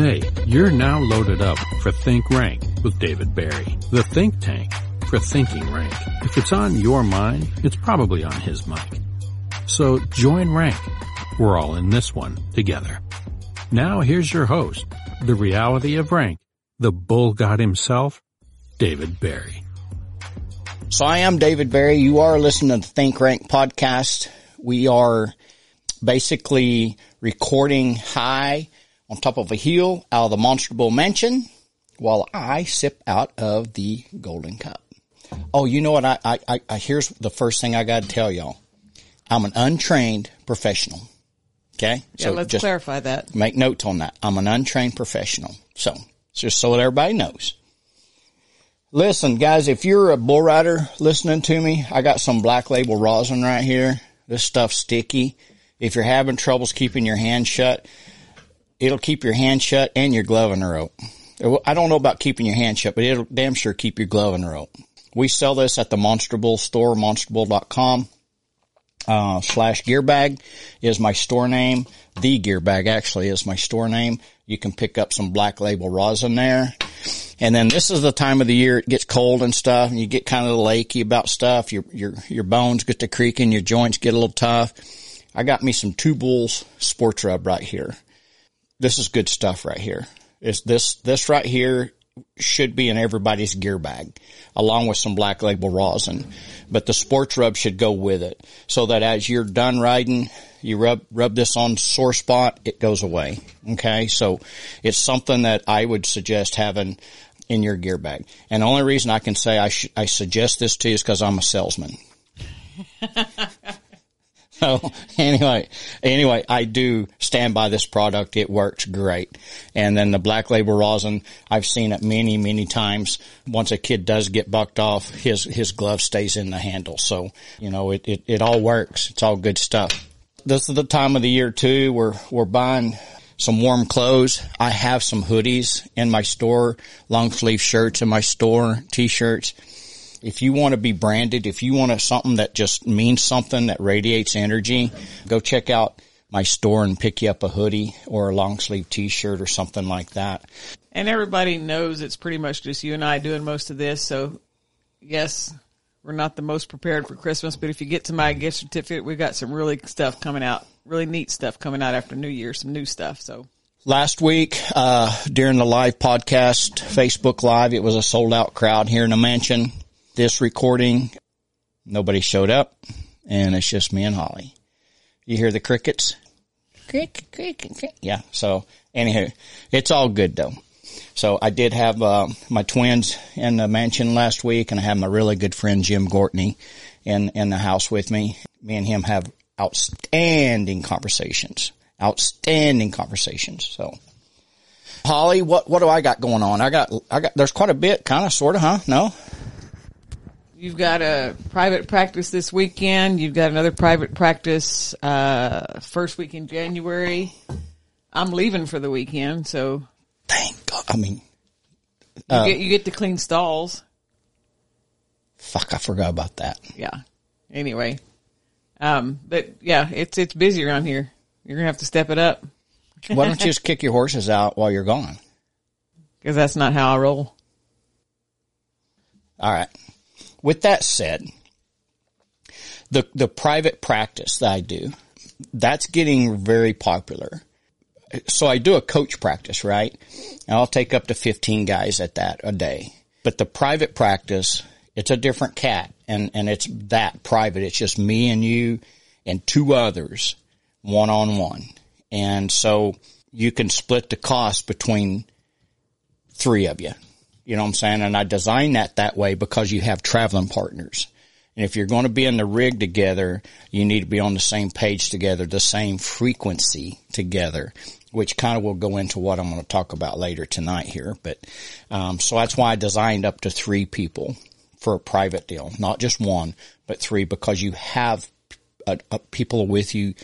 [0.00, 4.72] Hey, you're now loaded up for Think Rank with David Barry, the think tank
[5.10, 5.92] for thinking rank.
[6.22, 8.80] If it's on your mind, it's probably on his mic.
[9.66, 10.78] So join rank.
[11.38, 13.00] We're all in this one together.
[13.70, 14.86] Now here's your host,
[15.20, 16.38] the reality of rank,
[16.78, 18.22] the bull god himself,
[18.78, 19.62] David Barry.
[20.88, 21.96] So I am David Barry.
[21.96, 24.30] You are listening to the Think Rank podcast.
[24.56, 25.34] We are
[26.02, 28.70] basically recording high
[29.10, 31.44] on top of a hill out of the Monster Bull mansion
[31.98, 34.82] while I sip out of the golden cup.
[35.52, 36.04] Oh, you know what?
[36.04, 38.58] I, I, I here's the first thing I got to tell y'all.
[39.28, 41.00] I'm an untrained professional.
[41.76, 42.02] Okay.
[42.16, 43.34] Yeah, let's clarify that.
[43.34, 44.16] Make notes on that.
[44.22, 45.54] I'm an untrained professional.
[45.74, 45.96] So
[46.32, 47.54] just so that everybody knows.
[48.92, 52.96] Listen, guys, if you're a bull rider listening to me, I got some black label
[52.96, 54.00] rosin right here.
[54.26, 55.36] This stuff's sticky.
[55.78, 57.86] If you're having troubles keeping your hand shut,
[58.80, 60.98] it'll keep your hand shut and your glove in a rope.
[61.64, 64.34] I don't know about keeping your hand shut, but it'll damn sure keep your glove
[64.34, 64.74] in a rope.
[65.14, 68.08] We sell this at the Monster Bull store, monsterbull.com.
[69.08, 70.40] Uh, slash gear bag
[70.82, 71.86] is my store name.
[72.20, 74.20] The gear bag actually is my store name.
[74.46, 76.74] You can pick up some black label rosin there.
[77.40, 79.98] And then this is the time of the year it gets cold and stuff and
[79.98, 81.72] you get kind of lakey about stuff.
[81.72, 84.74] Your, your, your bones get to creaking, your joints get a little tough.
[85.34, 87.96] I got me some two bulls sports rub right here.
[88.80, 90.06] This is good stuff right here.
[90.40, 91.92] Is this, this right here
[92.38, 94.18] should be in everybody's gear bag
[94.56, 96.26] along with some black label rosin,
[96.70, 100.28] but the sports rub should go with it so that as you're done riding,
[100.62, 103.38] you rub, rub this on sore spot, it goes away.
[103.70, 104.06] Okay.
[104.08, 104.40] So
[104.82, 106.98] it's something that I would suggest having
[107.48, 108.26] in your gear bag.
[108.48, 111.02] And the only reason I can say I, sh- I suggest this to you is
[111.02, 111.90] because I'm a salesman.
[114.60, 115.68] So anyway,
[116.02, 118.36] anyway, I do stand by this product.
[118.36, 119.38] It works great.
[119.74, 123.18] And then the black label rosin, I've seen it many, many times.
[123.46, 126.98] Once a kid does get bucked off, his, his glove stays in the handle.
[126.98, 129.08] So, you know, it, it, it all works.
[129.10, 130.06] It's all good stuff.
[130.44, 131.92] This is the time of the year too.
[131.94, 132.98] We're, we're buying
[133.38, 134.42] some warm clothes.
[134.58, 136.76] I have some hoodies in my store,
[137.08, 139.54] long sleeve shirts in my store, t-shirts
[140.22, 143.66] if you want to be branded, if you want to, something that just means something
[143.66, 144.92] that radiates energy,
[145.26, 146.00] go check out
[146.30, 149.88] my store and pick you up a hoodie or a long sleeve t-shirt or something
[149.88, 150.44] like that.
[150.92, 154.02] And everybody knows it's pretty much just you and I doing most of this.
[154.02, 154.40] So
[155.00, 155.52] yes,
[156.02, 159.04] we're not the most prepared for Christmas, but if you get to my gift certificate,
[159.04, 162.54] we've got some really stuff coming out, really neat stuff coming out after New Year,
[162.54, 163.20] some new stuff.
[163.20, 163.46] So
[163.84, 168.88] last week, uh, during the live podcast, Facebook live, it was a sold out crowd
[168.88, 169.72] here in the mansion
[170.14, 171.10] this recording,
[171.86, 172.74] nobody showed up
[173.28, 174.54] and it's just me and Holly.
[175.24, 176.16] You hear the crickets?
[176.88, 177.98] Cricket, cricket, cricket.
[178.00, 178.22] Yeah.
[178.32, 179.32] So anywho,
[179.70, 180.52] it's all good though.
[181.14, 184.98] So I did have, uh, my twins in the mansion last week and I have
[184.98, 186.56] my really good friend Jim Gortney
[187.04, 188.38] in, in the house with me.
[188.62, 191.72] Me and him have outstanding conversations,
[192.02, 193.66] outstanding conversations.
[193.66, 193.94] So
[195.04, 196.60] Holly, what, what do I got going on?
[196.60, 198.78] I got, I got, there's quite a bit, kind of, sort of, huh?
[198.86, 199.14] No?
[200.60, 203.18] You've got a private practice this weekend.
[203.18, 207.32] You've got another private practice uh, first week in January.
[208.12, 209.88] I'm leaving for the weekend, so
[210.28, 210.84] thank God.
[210.86, 211.22] I mean,
[212.14, 213.82] you uh, get you get to clean stalls.
[215.38, 216.60] Fuck, I forgot about that.
[216.76, 216.90] Yeah.
[217.50, 217.98] Anyway,
[218.82, 221.10] um, but yeah, it's it's busy around here.
[221.42, 222.44] You're gonna have to step it up.
[223.08, 225.16] Why don't you just kick your horses out while you're gone?
[226.18, 227.34] Because that's not how I roll.
[229.38, 229.68] All right
[230.42, 231.24] with that said,
[232.90, 234.92] the, the private practice that I do,
[235.54, 237.42] that's getting very popular.
[238.26, 239.96] So I do a coach practice, right?
[240.48, 242.92] And I'll take up to 15 guys at that a day.
[243.22, 244.62] But the private practice,
[244.96, 247.62] it's a different cat and, and it's that private.
[247.62, 248.80] It's just me and you
[249.24, 250.34] and two others
[250.82, 251.62] one on one.
[252.10, 252.96] And so
[253.32, 255.24] you can split the cost between
[256.34, 256.92] three of you.
[257.50, 258.02] You know what I'm saying?
[258.02, 261.08] And I designed that that way because you have traveling partners.
[261.56, 263.42] And if you're going to be in the rig together,
[263.72, 267.72] you need to be on the same page together, the same frequency together,
[268.12, 271.16] which kind of will go into what I'm going to talk about later tonight here.
[271.24, 271.44] But,
[271.90, 274.36] um, so that's why I designed up to three people
[274.78, 276.54] for a private deal, not just one,
[276.86, 278.30] but three because you have
[278.86, 280.14] a, a people with you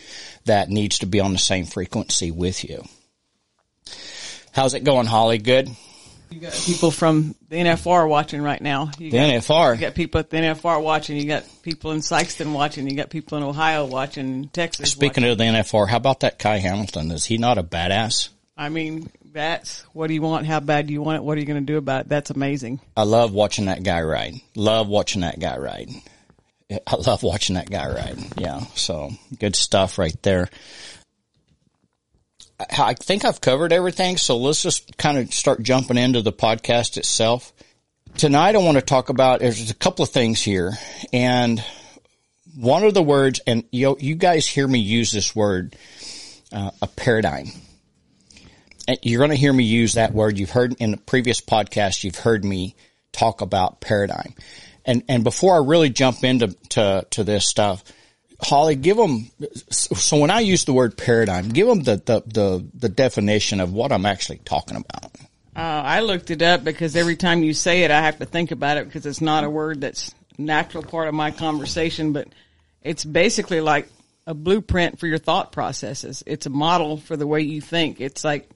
[0.45, 2.85] that needs to be on the same frequency with you.
[4.53, 5.39] How's it going, Holly?
[5.39, 5.69] Good?
[6.29, 8.91] You got people from the NFR watching right now.
[8.97, 9.75] You the got, NFR.
[9.75, 11.17] You got people at the NFR watching.
[11.17, 12.89] You got people in Sikeston watching.
[12.89, 14.49] You got people in Ohio watching.
[14.49, 14.91] Texas.
[14.91, 15.31] Speaking watching.
[15.31, 17.11] of the NFR, how about that Ky Hamilton?
[17.11, 18.29] Is he not a badass?
[18.57, 20.47] I mean, That's what do you want?
[20.47, 21.23] How bad do you want it?
[21.23, 22.09] What are you going to do about it?
[22.09, 22.79] That's amazing.
[22.95, 24.33] I love watching that guy ride.
[24.55, 25.89] Love watching that guy ride.
[26.71, 28.17] I love watching that guy ride.
[28.37, 28.61] Yeah.
[28.75, 30.49] So good stuff right there.
[32.59, 34.17] I think I've covered everything.
[34.17, 37.53] So let's just kind of start jumping into the podcast itself.
[38.17, 40.73] Tonight I want to talk about, there's a couple of things here
[41.13, 41.63] and
[42.55, 45.75] one of the words, and you, you guys hear me use this word,
[46.51, 47.45] uh, a paradigm.
[49.03, 50.39] You're going to hear me use that word.
[50.39, 52.75] You've heard in the previous podcast, you've heard me
[53.11, 54.33] talk about paradigm.
[54.83, 57.83] And, and before I really jump into, to, to this stuff,
[58.39, 59.31] Holly, give them,
[59.71, 63.73] so when I use the word paradigm, give them the, the, the, the definition of
[63.73, 65.11] what I'm actually talking about.
[65.55, 68.51] Uh, I looked it up because every time you say it, I have to think
[68.51, 72.27] about it because it's not a word that's natural part of my conversation, but
[72.83, 73.89] it's basically like
[74.27, 76.23] a blueprint for your thought processes.
[76.27, 77.99] It's a model for the way you think.
[77.99, 78.47] It's like,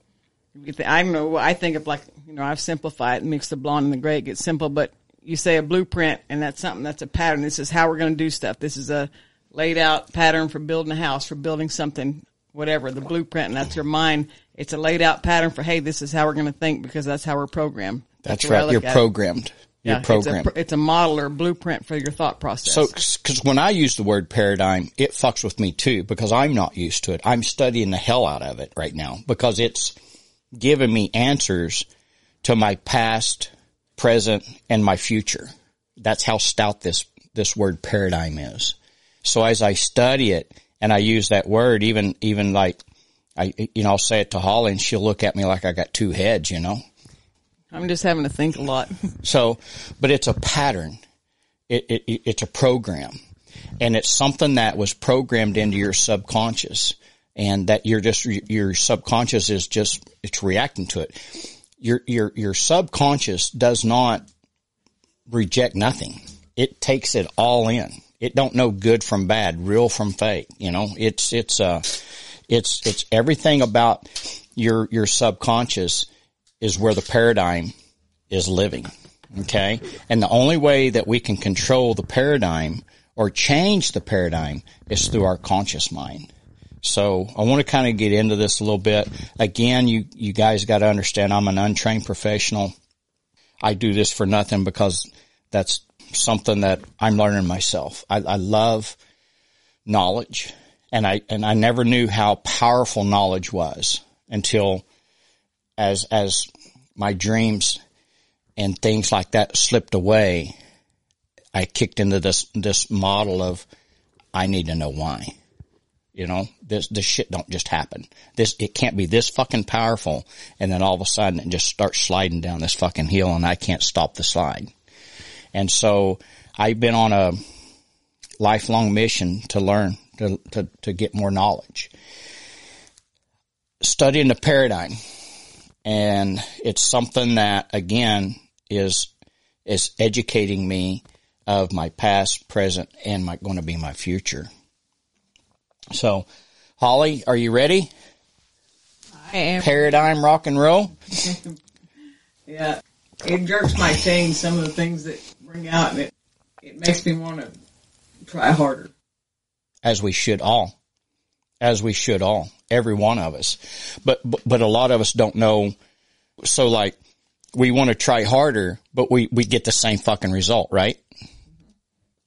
[0.86, 3.92] I know, I think of like, you know, I've simplified, it, mix the blonde and
[3.94, 4.92] the gray, it gets simple, but
[5.22, 7.42] you say a blueprint and that's something that's a pattern.
[7.42, 8.60] This is how we're going to do stuff.
[8.60, 9.10] This is a,
[9.52, 13.76] laid out pattern for building a house, for building something, whatever, the blueprint, and that's
[13.76, 14.28] your mind.
[14.54, 17.04] It's a laid out pattern for, hey, this is how we're going to think because
[17.04, 18.02] that's how we're programmed.
[18.22, 18.70] That's, that's right.
[18.70, 19.46] You're programmed.
[19.46, 19.52] It.
[19.82, 20.46] You're yeah, programmed.
[20.46, 22.72] It's a, it's a, model or blueprint for your thought process.
[22.72, 26.54] So, cause when I use the word paradigm, it fucks with me too because I'm
[26.54, 27.20] not used to it.
[27.24, 29.96] I'm studying the hell out of it right now because it's
[30.56, 31.84] giving me answers
[32.44, 33.50] to my past,
[33.96, 35.48] present, and my future.
[35.96, 37.04] That's how stout this,
[37.34, 38.76] this word paradigm is.
[39.22, 42.80] So as I study it and I use that word, even, even like,
[43.36, 45.72] I, you know, I'll say it to Holly and she'll look at me like I
[45.72, 46.78] got two heads, you know?
[47.70, 48.90] I'm just having to think a lot.
[49.22, 49.58] so,
[50.00, 50.98] but it's a pattern.
[51.68, 53.12] It, it, it's a program
[53.80, 56.94] and it's something that was programmed into your subconscious
[57.34, 61.56] and that you're just, your subconscious is just, it's reacting to it.
[61.78, 64.28] Your, your, your subconscious does not
[65.30, 66.20] reject nothing.
[66.56, 67.90] It takes it all in
[68.22, 70.46] it don't know good from bad, real from fake.
[70.56, 71.82] You know, it's, it's, uh,
[72.48, 74.08] it's, it's everything about
[74.54, 76.06] your, your subconscious
[76.60, 77.72] is where the paradigm
[78.30, 78.86] is living.
[79.40, 79.80] Okay.
[80.08, 82.84] And the only way that we can control the paradigm
[83.16, 86.32] or change the paradigm is through our conscious mind.
[86.80, 89.08] So I want to kind of get into this a little bit.
[89.40, 92.72] Again, you, you guys got to understand I'm an untrained professional.
[93.60, 95.10] I do this for nothing because
[95.50, 95.80] that's
[96.14, 98.04] something that I'm learning myself.
[98.08, 98.96] I, I love
[99.84, 100.52] knowledge
[100.90, 104.84] and I, and I never knew how powerful knowledge was until
[105.78, 106.46] as, as
[106.94, 107.80] my dreams
[108.56, 110.54] and things like that slipped away,
[111.54, 113.66] I kicked into this, this model of
[114.34, 115.26] I need to know why.
[116.12, 118.04] You know, this, this shit don't just happen.
[118.36, 120.26] This, it can't be this fucking powerful.
[120.60, 123.46] And then all of a sudden it just starts sliding down this fucking hill and
[123.46, 124.68] I can't stop the slide.
[125.54, 126.18] And so
[126.56, 127.32] I've been on a
[128.38, 131.90] lifelong mission to learn, to, to, to get more knowledge.
[133.82, 134.92] Studying the paradigm.
[135.84, 138.36] And it's something that again
[138.70, 139.08] is,
[139.64, 141.02] is educating me
[141.46, 144.46] of my past, present, and my, going to be my future.
[145.90, 146.26] So,
[146.76, 147.90] Holly, are you ready?
[149.32, 149.62] I am.
[149.62, 150.96] Paradigm rock and roll?
[152.46, 152.80] yeah.
[153.24, 156.14] It jerks my chain some of the things that bring out, and it
[156.62, 157.50] it makes me want to
[158.26, 158.90] try harder.
[159.82, 160.80] As we should all,
[161.60, 163.58] as we should all, every one of us.
[164.04, 165.74] But but, but a lot of us don't know.
[166.44, 166.96] So like,
[167.54, 170.98] we want to try harder, but we we get the same fucking result, right?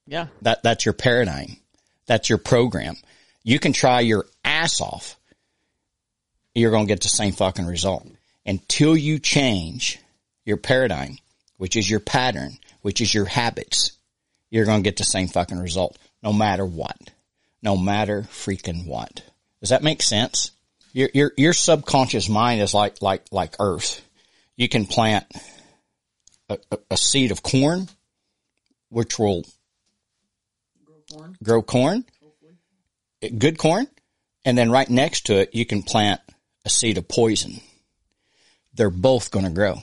[0.05, 0.27] Yeah.
[0.41, 1.57] That that's your paradigm.
[2.05, 2.95] That's your program.
[3.43, 5.17] You can try your ass off.
[6.53, 8.07] You're going to get the same fucking result
[8.45, 9.99] until you change
[10.45, 11.17] your paradigm,
[11.57, 13.97] which is your pattern, which is your habits,
[14.51, 16.95] you're going to get the same fucking result no matter what.
[17.63, 19.23] No matter freaking what.
[19.59, 20.51] Does that make sense?
[20.93, 24.07] Your, your, your subconscious mind is like, like, like earth.
[24.55, 25.25] You can plant
[26.47, 27.89] a, a, a seed of corn,
[28.89, 29.43] which will
[30.85, 32.05] grow corn, grow corn
[33.35, 33.87] good corn.
[34.45, 36.21] And then right next to it, you can plant
[36.65, 37.61] a seed of poison.
[38.75, 39.81] They're both going to grow.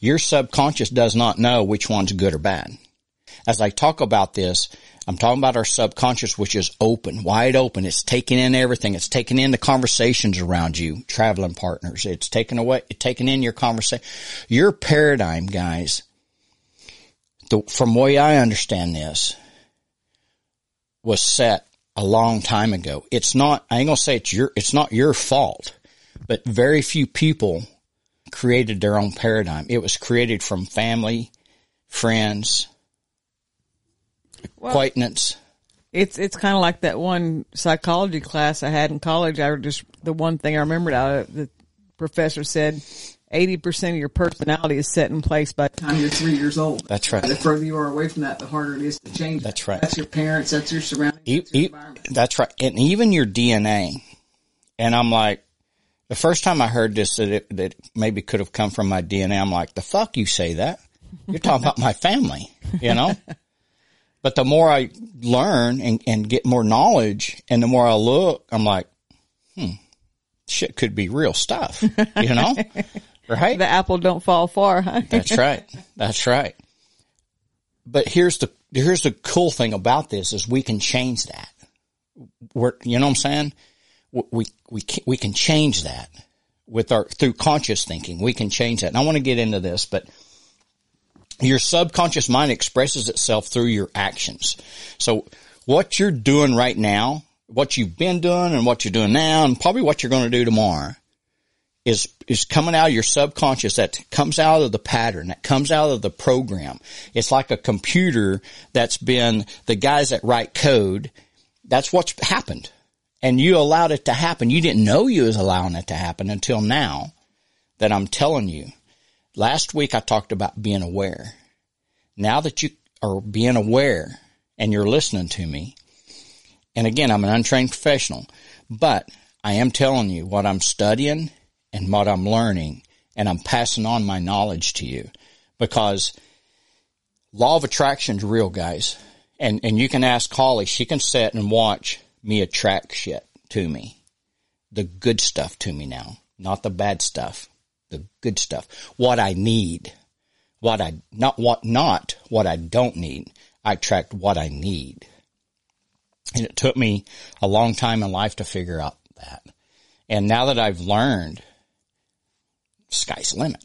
[0.00, 2.76] Your subconscious does not know which one's good or bad.
[3.46, 4.68] As I talk about this,
[5.06, 7.84] I'm talking about our subconscious, which is open, wide open.
[7.84, 8.94] It's taking in everything.
[8.94, 12.06] It's taking in the conversations around you, traveling partners.
[12.06, 14.04] It's taking away, taking in your conversation.
[14.48, 16.02] Your paradigm, guys,
[17.50, 19.36] the, from way I understand this,
[21.02, 21.66] was set
[21.96, 23.04] a long time ago.
[23.10, 25.76] It's not, I ain't gonna say it's your, it's not your fault,
[26.26, 27.66] but very few people
[28.30, 29.66] created their own paradigm.
[29.68, 31.30] It was created from family,
[31.88, 32.68] friends,
[34.56, 35.36] Well- acquaintance.
[35.92, 39.40] It's it's kind of like that one psychology class I had in college.
[39.40, 41.48] I just the one thing I remembered out of it, the
[41.96, 42.80] professor said,
[43.32, 46.58] eighty percent of your personality is set in place by the time you're three years
[46.58, 46.86] old.
[46.86, 47.24] That's right.
[47.24, 49.42] The further you are away from that, the harder it is to change.
[49.42, 49.80] That's right.
[49.80, 50.52] That's your parents.
[50.52, 51.22] That's your surroundings.
[51.24, 52.52] E- that's your e- that's right.
[52.60, 53.94] And even your DNA.
[54.78, 55.44] And I'm like,
[56.10, 58.88] the first time I heard this, that it, that it maybe could have come from
[58.88, 60.80] my DNA, I'm like, the fuck you say that?
[61.28, 62.50] You're talking about my family,
[62.82, 63.14] you know?
[64.22, 64.90] But the more I
[65.22, 68.86] learn and, and get more knowledge and the more I look, I'm like,
[69.54, 69.70] hmm,
[70.46, 72.54] shit could be real stuff, you know?
[73.28, 73.58] right?
[73.58, 75.00] The apple don't fall far, huh?
[75.08, 75.64] That's right.
[75.96, 76.54] That's right.
[77.86, 81.48] But here's the here's the cool thing about this is we can change that.
[82.52, 83.52] We're, you know what I'm saying?
[84.12, 86.08] We we can, we can change that
[86.66, 88.20] with our through conscious thinking.
[88.20, 88.88] We can change that.
[88.88, 90.04] And I want to get into this, but
[91.40, 94.56] your subconscious mind expresses itself through your actions.
[94.98, 95.26] So
[95.66, 99.58] what you're doing right now, what you've been doing and what you're doing now and
[99.58, 100.92] probably what you're going to do tomorrow
[101.84, 105.72] is is coming out of your subconscious that comes out of the pattern that comes
[105.72, 106.78] out of the program
[107.14, 108.42] it's like a computer
[108.74, 111.10] that's been the guys that write code
[111.64, 112.70] that's what's happened
[113.22, 114.50] and you allowed it to happen.
[114.50, 117.12] You didn't know you was allowing it to happen until now
[117.78, 118.66] that I'm telling you.
[119.36, 121.34] Last week I talked about being aware.
[122.16, 122.70] Now that you
[123.02, 124.18] are being aware
[124.58, 125.74] and you're listening to me
[126.76, 128.26] and again I'm an untrained professional
[128.68, 129.08] but
[129.42, 131.30] I am telling you what I'm studying
[131.72, 132.82] and what I'm learning
[133.16, 135.10] and I'm passing on my knowledge to you.
[135.58, 136.12] Because
[137.32, 138.98] law of attraction's real guys.
[139.38, 143.68] And, and you can ask Holly, she can sit and watch me attract shit to
[143.68, 144.02] me.
[144.72, 147.48] The good stuff to me now, not the bad stuff,
[147.90, 148.68] the good stuff.
[148.96, 149.92] What I need,
[150.60, 153.32] what I, not what, not what I don't need.
[153.64, 155.06] I attract what I need.
[156.34, 157.04] And it took me
[157.42, 159.42] a long time in life to figure out that.
[160.08, 161.42] And now that I've learned
[162.90, 163.62] sky's the limit.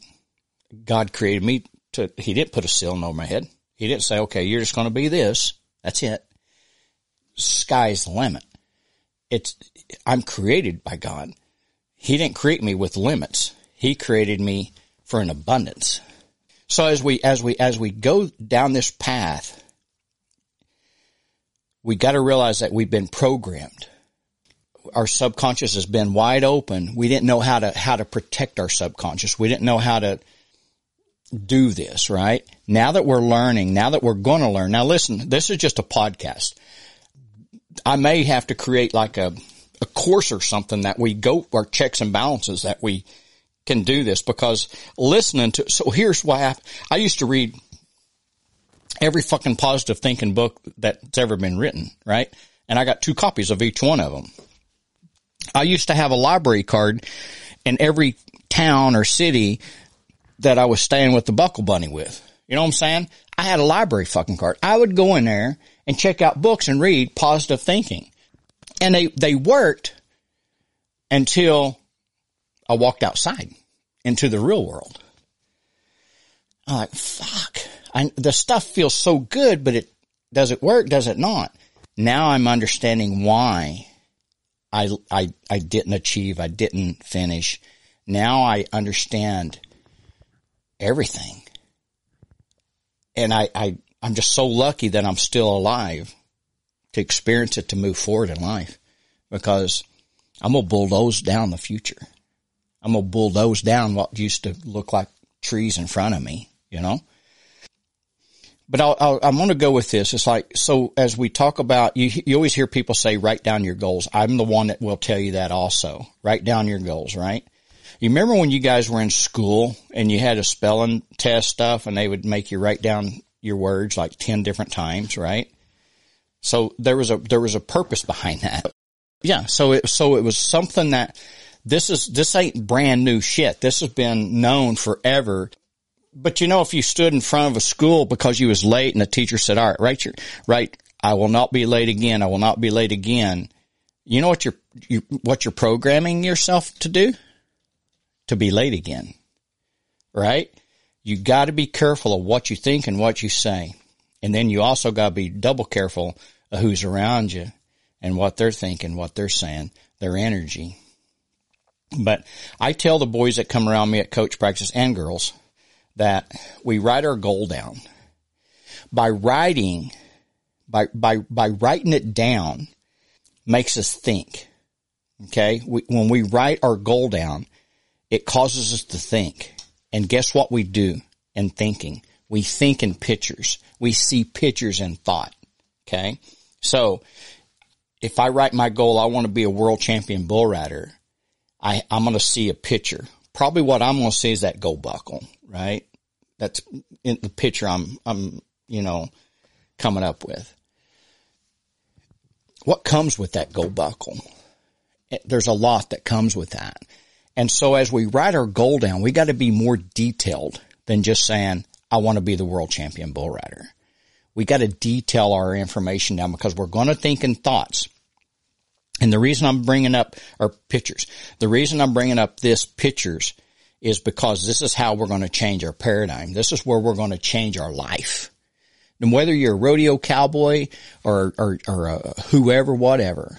[0.84, 3.48] God created me to, he didn't put a ceiling over my head.
[3.76, 5.54] He didn't say, okay, you're just going to be this.
[5.84, 6.24] That's it.
[7.36, 8.44] Sky's the limit.
[9.30, 9.56] It's,
[10.06, 11.32] I'm created by God.
[11.96, 13.54] He didn't create me with limits.
[13.74, 14.72] He created me
[15.04, 16.00] for an abundance.
[16.68, 19.62] So as we, as we, as we go down this path,
[21.84, 23.88] we got to realize that we've been programmed
[24.94, 26.96] our subconscious has been wide open.
[26.96, 29.40] We didn't know how to, how to protect our subconscious.
[29.40, 30.20] We didn't know how to
[31.34, 32.46] do this, right?
[32.68, 34.72] Now that we're learning, now that we're going to learn.
[34.72, 36.56] Now listen, this is just a podcast.
[37.86, 39.34] I may have to create like a,
[39.82, 43.06] a course or something that we go, or checks and balances that we
[43.66, 46.56] can do this because listening to, so here's why I,
[46.92, 47.56] I used to read
[49.02, 52.32] every fucking positive thinking book that's ever been written, right?
[52.70, 54.32] And I got two copies of each one of them.
[55.54, 57.06] I used to have a library card
[57.66, 58.16] in every
[58.50, 59.60] town or city
[60.40, 62.22] that I was staying with the Buckle Bunny with.
[62.48, 63.10] You know what I'm saying?
[63.38, 64.58] I had a library fucking card.
[64.62, 68.12] I would go in there and check out books and read positive thinking.
[68.82, 69.96] And they, they worked
[71.12, 71.80] until
[72.68, 73.54] I walked outside
[74.04, 75.00] into the real world.
[76.68, 77.60] I'm like, fuck.
[77.94, 79.94] I, the stuff feels so good, but it,
[80.34, 80.88] does it work?
[80.88, 81.56] Does it not?
[81.96, 83.88] Now I'm understanding why
[84.74, 86.40] I, I, I didn't achieve.
[86.40, 87.62] I didn't finish.
[88.06, 89.60] Now I understand
[90.80, 91.42] everything.
[93.16, 96.14] And I, I, I'm just so lucky that I'm still alive
[96.94, 98.78] to experience it, to move forward in life
[99.32, 99.84] because
[100.40, 101.98] I'm going to bulldoze down the future.
[102.84, 105.08] I'm going to bulldoze down what used to look like
[105.42, 107.00] trees in front of me, you know?
[108.70, 110.14] But I'll, I'm going to go with this.
[110.14, 113.64] It's like, so as we talk about, you, you always hear people say, write down
[113.64, 114.08] your goals.
[114.14, 116.06] I'm the one that will tell you that also.
[116.22, 117.44] Write down your goals, right?
[118.00, 121.88] You remember when you guys were in school and you had a spelling test stuff
[121.88, 125.52] and they would make you write down your words like 10 different times, right?
[126.42, 128.72] So there was a, there was a purpose behind that.
[129.22, 129.46] Yeah.
[129.46, 131.20] So it, so it was something that
[131.66, 133.62] this is, this ain't brand new shit.
[133.62, 135.50] This has been known forever.
[136.14, 138.94] But you know, if you stood in front of a school because you was late
[138.94, 140.14] and the teacher said, all right, write your,
[141.02, 142.22] I will not be late again.
[142.22, 143.50] I will not be late again.
[144.06, 144.56] You know what you're,
[144.88, 147.14] you, what you're programming yourself to do?
[148.28, 149.14] To be late again.
[150.14, 150.52] Right?
[151.06, 153.76] You got to be careful of what you think and what you say.
[154.24, 156.18] And then you also got to be double careful
[156.52, 157.52] of who's around you
[158.02, 159.70] and what they're thinking, what they're saying,
[160.00, 160.80] their energy.
[161.98, 162.26] But
[162.60, 165.32] I tell the boys that come around me at coach practice and girls
[165.96, 166.34] that
[166.64, 167.76] we write our goal down.
[168.92, 169.92] By writing,
[170.68, 172.68] by, by, by writing it down
[173.46, 174.48] makes us think.
[175.26, 175.62] Okay.
[175.68, 177.46] We, when we write our goal down,
[178.10, 179.55] it causes us to think.
[179.96, 181.00] And guess what we do
[181.36, 182.02] in thinking?
[182.28, 183.60] We think in pictures.
[183.80, 185.34] We see pictures in thought.
[185.88, 186.20] Okay.
[186.60, 187.02] So
[188.02, 190.92] if I write my goal, I want to be a world champion bull rider.
[191.62, 193.06] I, I'm going to see a picture.
[193.32, 195.86] Probably what I'm going to see is that gold buckle, right?
[196.40, 196.60] That's
[197.06, 199.08] in the picture I'm, I'm, you know,
[199.80, 200.54] coming up with.
[202.66, 204.18] What comes with that gold buckle?
[205.10, 206.80] Eh, there's a lot that comes with that.
[207.38, 211.04] And so as we write our goal down, we got to be more detailed than
[211.04, 213.66] just saying, I want to be the world champion bull rider.
[214.34, 217.88] We got to detail our information down because we're going to think in thoughts.
[219.02, 221.08] And the reason I'm bringing up our pictures,
[221.40, 223.34] the reason I'm bringing up this pictures
[223.82, 226.34] is because this is how we're going to change our paradigm.
[226.34, 228.32] This is where we're going to change our life.
[229.02, 230.68] And whether you're a rodeo cowboy
[231.04, 233.38] or, or, or whoever, whatever,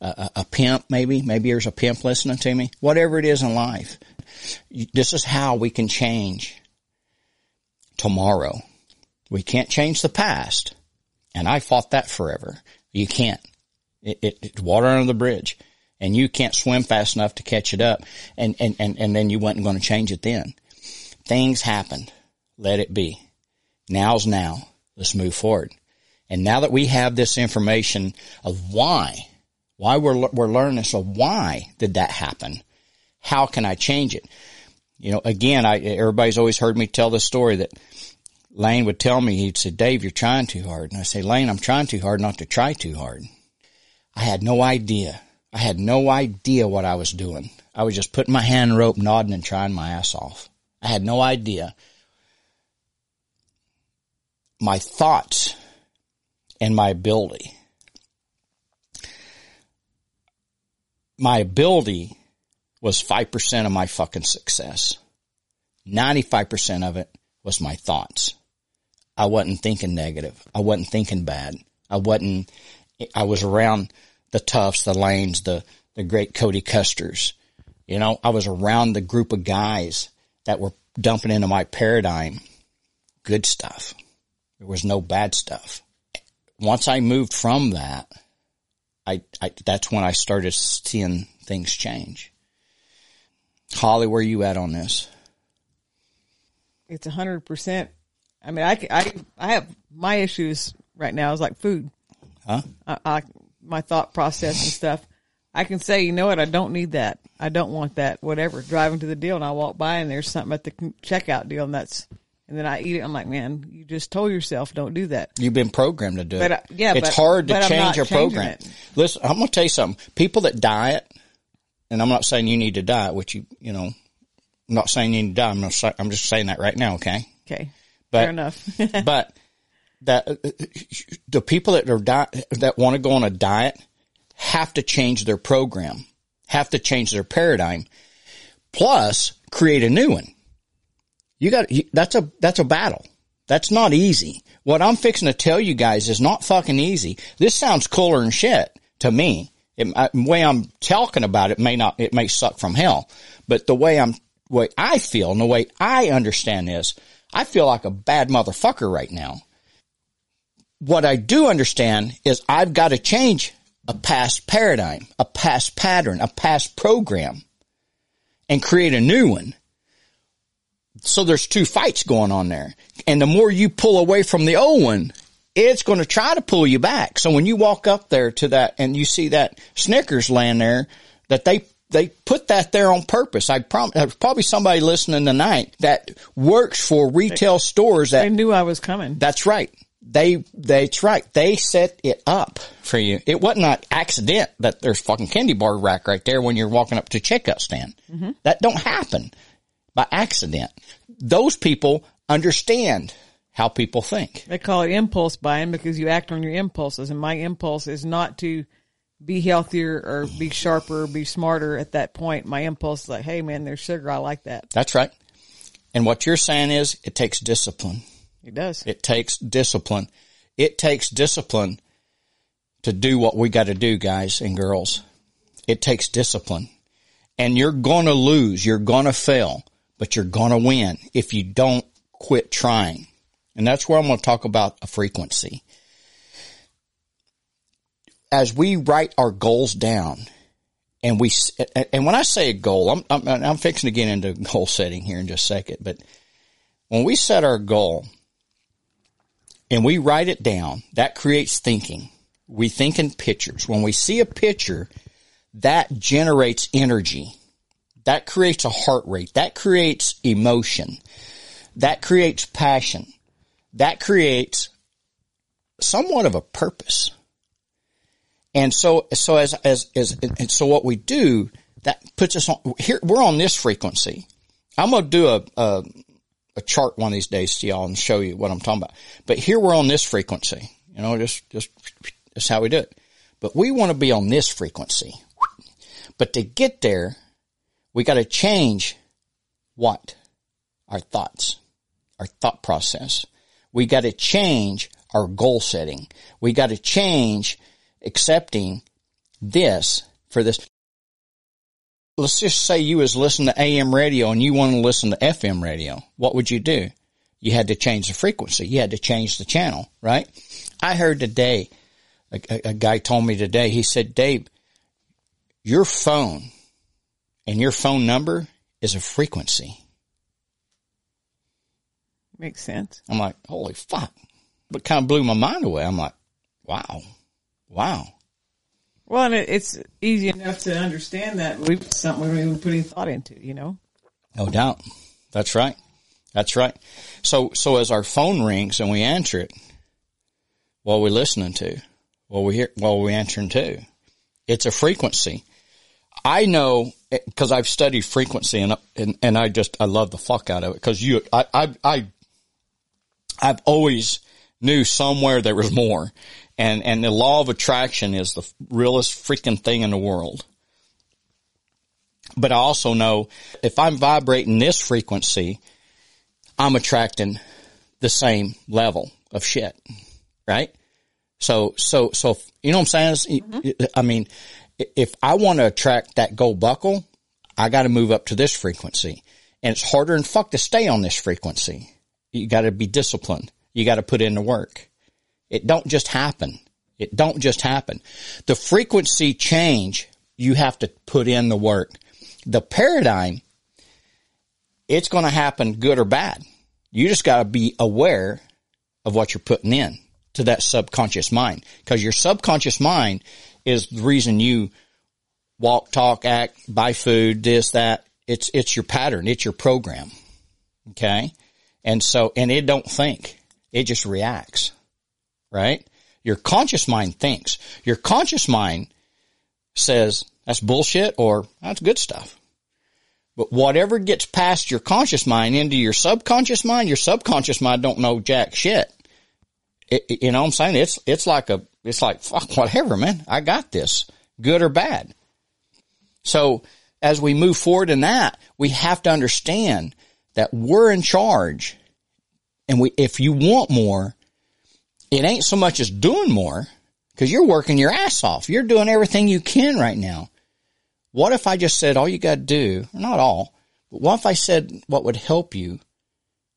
[0.00, 3.54] a, a, pimp maybe, maybe there's a pimp listening to me, whatever it is in
[3.54, 3.98] life,
[4.92, 6.60] this is how we can change
[7.96, 8.58] tomorrow.
[9.30, 10.74] We can't change the past.
[11.34, 12.58] And I fought that forever.
[12.92, 13.40] You can't.
[14.02, 15.58] It, it, it's water under the bridge
[16.00, 18.02] and you can't swim fast enough to catch it up.
[18.36, 20.54] And, and, and, and then you weren't going to change it then.
[21.24, 22.12] Things happened.
[22.58, 23.20] Let it be.
[23.88, 24.68] Now's now.
[24.96, 25.72] Let's move forward.
[26.28, 29.16] And now that we have this information of why,
[29.76, 32.62] why we're, we're learning so why did that happen?
[33.20, 34.26] How can I change it?
[34.98, 37.72] You know, again, I, everybody's always heard me tell the story that
[38.50, 40.92] Lane would tell me, he'd say, Dave, you're trying too hard.
[40.92, 43.22] And I say, Lane, I'm trying too hard not to try too hard.
[44.14, 45.20] I had no idea.
[45.52, 47.50] I had no idea what I was doing.
[47.74, 50.48] I was just putting my hand rope, nodding and trying my ass off.
[50.80, 51.74] I had no idea.
[54.58, 55.54] My thoughts
[56.60, 57.55] and my ability.
[61.18, 62.16] My ability
[62.80, 64.98] was 5% of my fucking success.
[65.88, 67.10] 95% of it
[67.42, 68.34] was my thoughts.
[69.16, 70.40] I wasn't thinking negative.
[70.54, 71.54] I wasn't thinking bad.
[71.88, 72.50] I wasn't,
[73.14, 73.92] I was around
[74.32, 77.32] the toughs, the lanes, the, the great Cody Custers.
[77.86, 80.10] You know, I was around the group of guys
[80.44, 82.40] that were dumping into my paradigm
[83.22, 83.94] good stuff.
[84.58, 85.82] There was no bad stuff.
[86.58, 88.06] Once I moved from that,
[89.06, 92.32] I, I that's when I started seeing things change.
[93.72, 95.08] Holly, where are you at on this?
[96.88, 97.90] It's a hundred percent.
[98.44, 101.90] I mean, I, I, I have my issues right now is like food.
[102.46, 102.62] Huh?
[102.86, 103.22] I, I,
[103.60, 105.04] my thought process and stuff.
[105.52, 106.38] I can say, you know what?
[106.38, 107.18] I don't need that.
[107.40, 108.22] I don't want that.
[108.22, 108.62] Whatever.
[108.62, 110.70] Driving to the deal and I walk by and there's something at the
[111.02, 112.06] checkout deal and that's,
[112.48, 113.00] and then I eat it.
[113.00, 115.30] I'm like, man, you just told yourself don't do that.
[115.38, 116.58] You've been programmed to do But, it.
[116.58, 118.46] uh, yeah, it's but- hard to change your program.
[118.52, 118.70] it.
[118.94, 120.00] Listen, I'm going to tell you something.
[120.14, 121.06] People that diet,
[121.90, 123.86] and I'm not saying you need to diet, which you, you know,
[124.68, 125.54] I'm not saying you need to diet.
[125.56, 126.94] I'm, not, say- I'm just saying that right now.
[126.94, 127.26] Okay.
[127.50, 127.70] Okay.
[128.10, 128.68] But, Fair enough.
[129.04, 129.36] but
[130.02, 130.34] that uh,
[131.28, 133.76] the people that are di- that want to go on a diet
[134.34, 136.04] have to change their program,
[136.46, 137.86] have to change their paradigm,
[138.72, 140.26] plus create a new one.
[141.38, 143.04] You got that's a that's a battle.
[143.46, 144.42] That's not easy.
[144.64, 147.18] What I'm fixing to tell you guys is not fucking easy.
[147.38, 149.52] This sounds cooler than shit to me.
[149.76, 153.08] It, I, the way I'm talking about it may not, it may suck from hell,
[153.46, 154.14] but the way I'm,
[154.48, 156.94] way I feel and the way I understand this,
[157.32, 159.42] I feel like a bad motherfucker right now.
[160.78, 163.54] What I do understand is I've got to change
[163.86, 167.42] a past paradigm, a past pattern, a past program
[168.48, 169.54] and create a new one.
[171.02, 172.74] So there's two fights going on there.
[173.06, 175.12] And the more you pull away from the old one,
[175.54, 177.18] it's going to try to pull you back.
[177.18, 180.86] So when you walk up there to that and you see that Snickers laying there,
[181.28, 183.48] that they they put that there on purpose.
[183.48, 188.52] I prom- there's probably somebody listening tonight that works for retail stores that I knew
[188.52, 189.18] I was coming.
[189.18, 189.72] that's right.
[190.08, 191.24] They, that's right.
[191.32, 193.20] They set it up for you.
[193.26, 196.96] It wasn't an accident that there's fucking candy bar rack right there when you're walking
[196.96, 197.94] up to checkout stand.
[198.12, 198.30] Mm-hmm.
[198.44, 199.32] That don't happen
[199.96, 200.70] by accident.
[201.08, 203.14] Those people understand
[203.50, 204.44] how people think.
[204.46, 208.04] They call it impulse buying because you act on your impulses, and my impulse is
[208.04, 208.66] not to
[209.24, 212.44] be healthier or be sharper or be smarter at that point.
[212.44, 214.10] My impulse is like, hey man, there's sugar.
[214.10, 214.68] I like that.
[214.70, 215.10] That's right.
[215.94, 218.02] And what you're saying is it takes discipline.
[218.44, 218.82] It does.
[218.84, 220.08] It takes discipline.
[220.58, 221.80] It takes discipline
[222.82, 225.02] to do what we got to do, guys and girls.
[225.66, 226.68] It takes discipline.
[227.38, 228.64] And you're going to lose.
[228.64, 229.64] You're going to fail,
[229.98, 233.06] but you're going to win if you don't quit trying.
[233.54, 235.62] And that's where I'm going to talk about a frequency.
[238.30, 240.18] As we write our goals down
[241.02, 241.30] and we,
[241.92, 245.02] and when I say a goal, I'm, I'm, I'm fixing to get into goal setting
[245.02, 245.98] here in just a second, but
[246.88, 248.06] when we set our goal
[249.70, 252.10] and we write it down, that creates thinking.
[252.48, 253.68] We think in pictures.
[253.68, 254.88] When we see a picture,
[255.54, 257.35] that generates energy.
[258.06, 259.34] That creates a heart rate.
[259.34, 260.98] That creates emotion.
[261.76, 263.06] That creates passion.
[263.74, 264.68] That creates
[265.80, 267.10] somewhat of a purpose.
[268.54, 271.50] And so, so as, as, as, and so what we do,
[271.82, 274.26] that puts us on, here, we're on this frequency.
[274.78, 275.84] I'm going to do a, a,
[276.56, 278.96] a chart one of these days to y'all and show you what I'm talking about.
[279.26, 281.70] But here we're on this frequency, you know, just, just,
[282.34, 282.98] that's how we do it.
[283.40, 285.12] But we want to be on this frequency.
[286.18, 287.16] But to get there,
[287.96, 288.94] we got to change
[289.74, 290.14] what?
[290.86, 291.58] Our thoughts,
[292.20, 293.24] our thought process.
[293.72, 296.06] We got to change our goal setting.
[296.38, 297.58] We got to change
[298.04, 298.82] accepting
[299.40, 300.60] this for this.
[302.18, 305.16] Let's just say you was listening to AM radio and you want to listen to
[305.16, 306.02] FM radio.
[306.16, 306.90] What would you do?
[307.40, 308.66] You had to change the frequency.
[308.66, 310.28] You had to change the channel, right?
[310.82, 311.70] I heard today,
[312.30, 314.48] a, a, a guy told me today, he said, Dave,
[315.64, 316.50] your phone
[317.46, 318.46] and your phone number
[318.80, 319.78] is a frequency.
[322.38, 323.02] Makes sense.
[323.08, 324.12] I'm like, holy fuck.
[324.70, 325.84] But kind of blew my mind away.
[325.84, 326.14] I'm like,
[326.64, 327.00] wow,
[327.68, 328.04] wow.
[329.06, 333.08] Well, and it, it's easy enough to understand that we something we're even putting thought
[333.08, 333.78] into, you know.
[334.34, 334.80] No doubt.
[335.30, 335.76] That's right.
[336.34, 336.76] That's right.
[337.22, 339.52] So, so as our phone rings and we answer it,
[340.82, 341.80] what are we listening to?
[342.28, 343.80] What we hear, what are we answering to?
[344.46, 345.44] It's a frequency.
[346.24, 350.50] I know because I've studied frequency and, and, and I just, I love the fuck
[350.50, 352.06] out of it because you, I, I, I,
[353.40, 354.20] I've always
[354.60, 356.12] knew somewhere there was more
[356.58, 360.44] and, and the law of attraction is the realest freaking thing in the world.
[362.36, 363.28] But I also know
[363.62, 365.60] if I'm vibrating this frequency,
[366.58, 367.38] I'm attracting
[368.00, 369.78] the same level of shit,
[370.46, 370.74] right?
[371.38, 373.42] So, so, so, you know what I'm saying?
[373.42, 373.84] Mm-hmm.
[373.94, 374.26] I mean,
[374.78, 377.04] if I want to attract that gold buckle,
[377.56, 379.22] I got to move up to this frequency.
[379.62, 381.90] And it's harder than fuck to stay on this frequency.
[382.32, 383.50] You got to be disciplined.
[383.72, 384.88] You got to put in the work.
[385.48, 386.58] It don't just happen.
[386.98, 388.00] It don't just happen.
[388.46, 391.90] The frequency change, you have to put in the work.
[392.46, 393.42] The paradigm,
[394.88, 396.42] it's going to happen good or bad.
[396.90, 398.40] You just got to be aware
[399.04, 399.98] of what you're putting in
[400.34, 403.22] to that subconscious mind because your subconscious mind
[403.66, 404.70] is the reason you
[405.58, 408.04] walk, talk, act, buy food, this, that.
[408.26, 409.28] It's, it's your pattern.
[409.28, 410.10] It's your program.
[410.90, 411.32] Okay.
[411.84, 413.38] And so, and it don't think.
[413.72, 414.72] It just reacts.
[415.52, 415.86] Right?
[416.24, 417.58] Your conscious mind thinks.
[417.84, 418.88] Your conscious mind
[419.74, 422.38] says that's bullshit or that's good stuff.
[423.36, 427.98] But whatever gets past your conscious mind into your subconscious mind, your subconscious mind don't
[427.98, 428.90] know jack shit.
[429.88, 430.76] It, you know what I'm saying?
[430.76, 433.24] It's, it's like a, it's like, fuck, whatever, man.
[433.28, 435.14] I got this, good or bad.
[436.22, 436.62] So
[437.00, 439.94] as we move forward in that, we have to understand
[440.34, 441.76] that we're in charge.
[442.68, 444.14] And we, if you want more,
[445.10, 446.66] it ain't so much as doing more
[447.12, 448.48] because you're working your ass off.
[448.48, 450.30] You're doing everything you can right now.
[451.12, 453.54] What if I just said all you got to do, not all,
[453.90, 455.78] but what if I said what would help you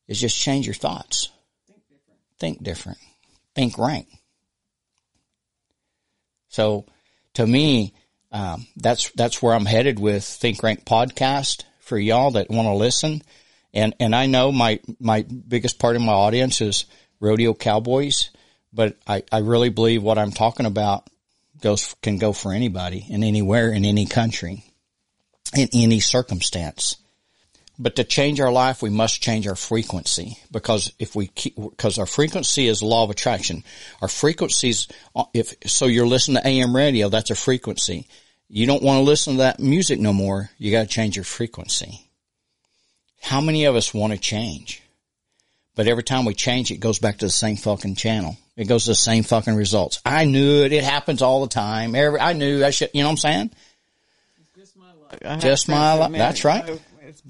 [0.08, 1.30] is just change your thoughts?
[1.68, 2.20] Think different.
[2.40, 2.98] Think different.
[3.56, 4.08] Think rank.
[6.50, 6.86] So
[7.36, 7.94] to me,
[8.32, 12.74] um, that's, that's where I'm headed with Think Rank podcast for y'all that want to
[12.74, 13.22] listen.
[13.74, 16.86] And, and I know my, my biggest part of my audience is
[17.20, 18.30] rodeo cowboys,
[18.74, 21.08] but I, I really believe what I'm talking about
[21.62, 24.64] goes, can go for anybody and anywhere in any country,
[25.56, 26.98] in any circumstance.
[27.82, 31.98] But to change our life, we must change our frequency because if we keep, because
[31.98, 33.64] our frequency is law of attraction.
[34.02, 34.90] Our frequencies,
[35.34, 38.10] if, so you're listening to AM radio, that's a frequency.
[38.50, 40.50] You don't want to listen to that music no more.
[40.58, 42.06] You got to change your frequency.
[43.22, 44.84] How many of us want to change?
[45.74, 48.36] But every time we change, it goes back to the same fucking channel.
[48.58, 50.02] It goes to the same fucking results.
[50.04, 50.74] I knew it.
[50.74, 51.96] It happens all the time.
[51.96, 53.52] Every, I knew I should, you know what I'm saying?
[54.58, 55.40] Just my luck.
[55.40, 56.12] Just my luck.
[56.12, 56.82] That's right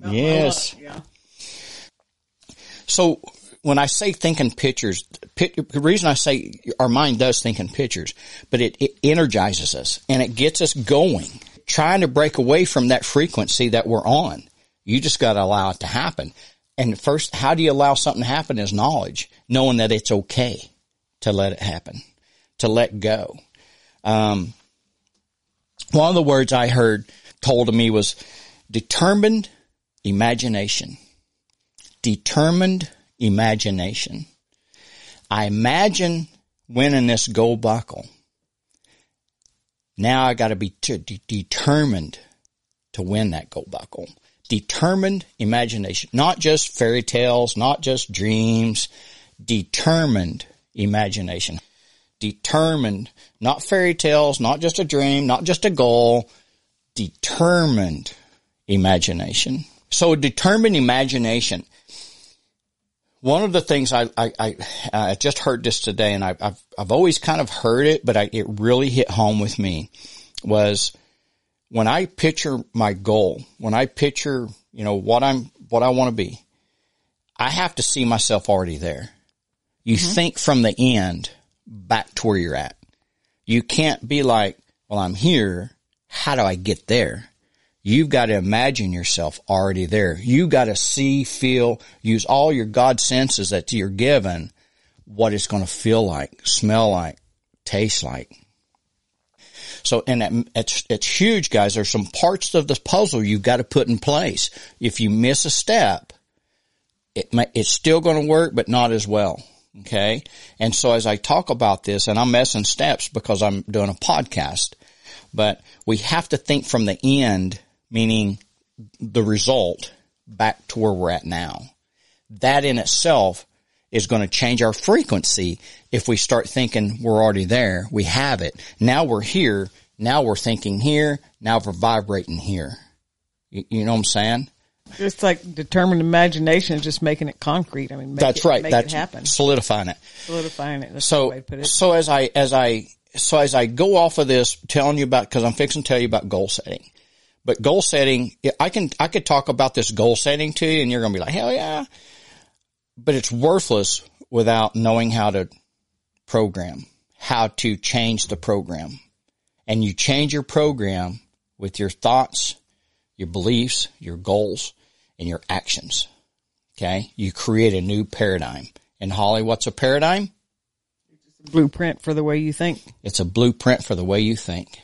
[0.09, 0.75] yes.
[0.79, 0.99] Yeah.
[2.87, 3.21] So
[3.61, 5.03] when I say thinking pictures,
[5.35, 8.13] the reason I say our mind does think in pictures,
[8.49, 11.27] but it, it energizes us and it gets us going.
[11.69, 14.43] trying to break away from that frequency that we're on.
[14.83, 16.33] You just got to allow it to happen.
[16.77, 20.59] And first, how do you allow something to happen is knowledge, knowing that it's okay
[21.21, 22.01] to let it happen,
[22.59, 23.37] to let go.
[24.03, 24.53] Um,
[25.91, 27.05] one of the words I heard
[27.41, 28.15] told to me was
[28.71, 29.49] determined
[30.03, 30.97] imagination.
[32.01, 34.25] Determined imagination.
[35.29, 36.27] I imagine
[36.67, 38.05] winning this gold buckle.
[39.97, 40.73] Now I got to be
[41.27, 42.19] determined
[42.93, 44.07] to win that gold buckle.
[44.47, 48.87] Determined imagination, not just fairy tales, not just dreams,
[49.43, 51.59] determined imagination.
[52.19, 56.29] Determined, not fairy tales, not just a dream, not just a goal,
[56.95, 58.13] determined
[58.67, 59.65] imagination.
[59.91, 61.65] So determined imagination.
[63.21, 64.55] One of the things I, I, I,
[64.93, 68.15] I just heard this today and I, have I've always kind of heard it, but
[68.15, 69.89] I, it really hit home with me
[70.43, 70.93] was
[71.69, 76.09] when I picture my goal, when I picture, you know, what I'm, what I want
[76.09, 76.39] to be,
[77.37, 79.09] I have to see myself already there.
[79.83, 80.11] You mm-hmm.
[80.13, 81.29] think from the end
[81.65, 82.77] back to where you're at.
[83.45, 85.71] You can't be like, well, I'm here.
[86.07, 87.29] How do I get there?
[87.81, 90.17] You've got to imagine yourself already there.
[90.19, 94.51] You've got to see, feel, use all your God senses that you're given,
[95.05, 97.17] what it's going to feel like, smell like,
[97.63, 98.35] taste like.
[99.83, 101.75] So, and it's, it's huge, guys.
[101.75, 104.49] There's some parts of the puzzle you've got to put in place.
[104.79, 106.11] If you miss a step,
[107.15, 109.41] it may, it's still going to work, but not as well.
[109.79, 110.23] Okay.
[110.59, 113.93] And so as I talk about this, and I'm messing steps because I'm doing a
[113.93, 114.73] podcast,
[115.33, 117.59] but we have to think from the end,
[117.91, 118.39] meaning
[118.99, 119.93] the result
[120.27, 121.61] back to where we're at now.
[122.41, 123.45] That in itself
[123.91, 125.59] is going to change our frequency
[125.91, 127.87] if we start thinking we're already there.
[127.91, 128.53] We have it.
[128.79, 129.69] Now we're here.
[129.97, 131.19] Now we're thinking here.
[131.41, 132.73] Now we're vibrating here.
[133.49, 134.49] You, you know what I'm saying?
[134.97, 137.91] It's like determined imagination is just making it concrete.
[137.91, 138.63] I mean, that's it, right.
[138.63, 139.25] Make that's it happen.
[139.25, 139.97] Solidifying it.
[140.25, 140.93] Solidifying it.
[140.93, 144.97] That's so, so as I, as I, so as I go off of this, telling
[144.97, 146.83] you about, cause I'm fixing to tell you about goal setting,
[147.49, 150.91] but goal setting, I can, I could talk about this goal setting to you and
[150.91, 151.85] you're going to be like, hell yeah.
[152.95, 155.49] But it's worthless without knowing how to
[156.27, 156.85] program,
[157.17, 158.99] how to change the program.
[159.67, 161.21] And you change your program
[161.57, 162.53] with your thoughts,
[163.17, 164.75] your beliefs, your goals
[165.17, 166.07] and your actions.
[166.77, 167.11] Okay.
[167.15, 168.67] You create a new paradigm.
[168.99, 170.29] And Holly, what's a paradigm?
[171.11, 172.83] It's a blueprint for the way you think.
[173.01, 174.79] It's a blueprint for the way you think.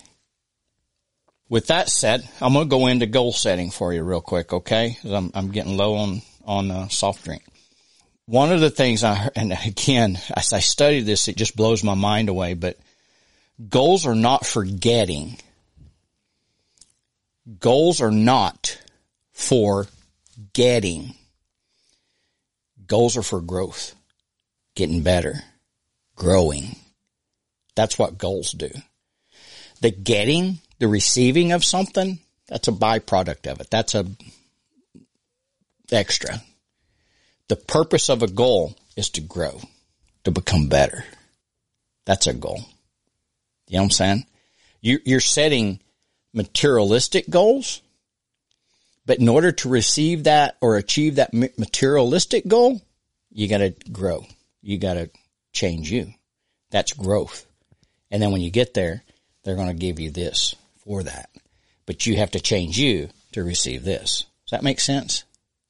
[1.47, 4.51] With that said, I'm going to go into goal setting for you real quick.
[4.51, 4.97] Okay.
[5.03, 7.43] I'm, I'm getting low on, on uh, soft drink.
[8.25, 11.93] One of the things I, and again, as I study this, it just blows my
[11.93, 12.79] mind away, but
[13.69, 15.37] goals are not for getting.
[17.59, 18.81] Goals are not
[19.31, 19.85] for
[20.53, 21.13] getting.
[22.87, 23.93] Goals are for growth,
[24.75, 25.43] getting better,
[26.15, 26.75] growing.
[27.75, 28.69] That's what goals do.
[29.81, 33.69] The getting, the receiving of something, that's a byproduct of it.
[33.69, 34.05] That's a
[35.91, 36.41] extra.
[37.47, 39.61] The purpose of a goal is to grow,
[40.23, 41.05] to become better.
[42.05, 42.61] That's a goal.
[43.67, 44.25] You know what I'm saying?
[44.81, 45.79] You, you're setting
[46.33, 47.81] materialistic goals
[49.05, 52.81] but in order to receive that or achieve that materialistic goal,
[53.31, 54.25] you got to grow.
[54.61, 55.09] You got to
[55.53, 56.13] change you.
[56.71, 57.45] That's growth.
[58.09, 59.03] And then when you get there,
[59.43, 60.55] they're going to give you this
[60.85, 61.29] for that.
[61.85, 64.25] But you have to change you to receive this.
[64.45, 65.23] Does that make sense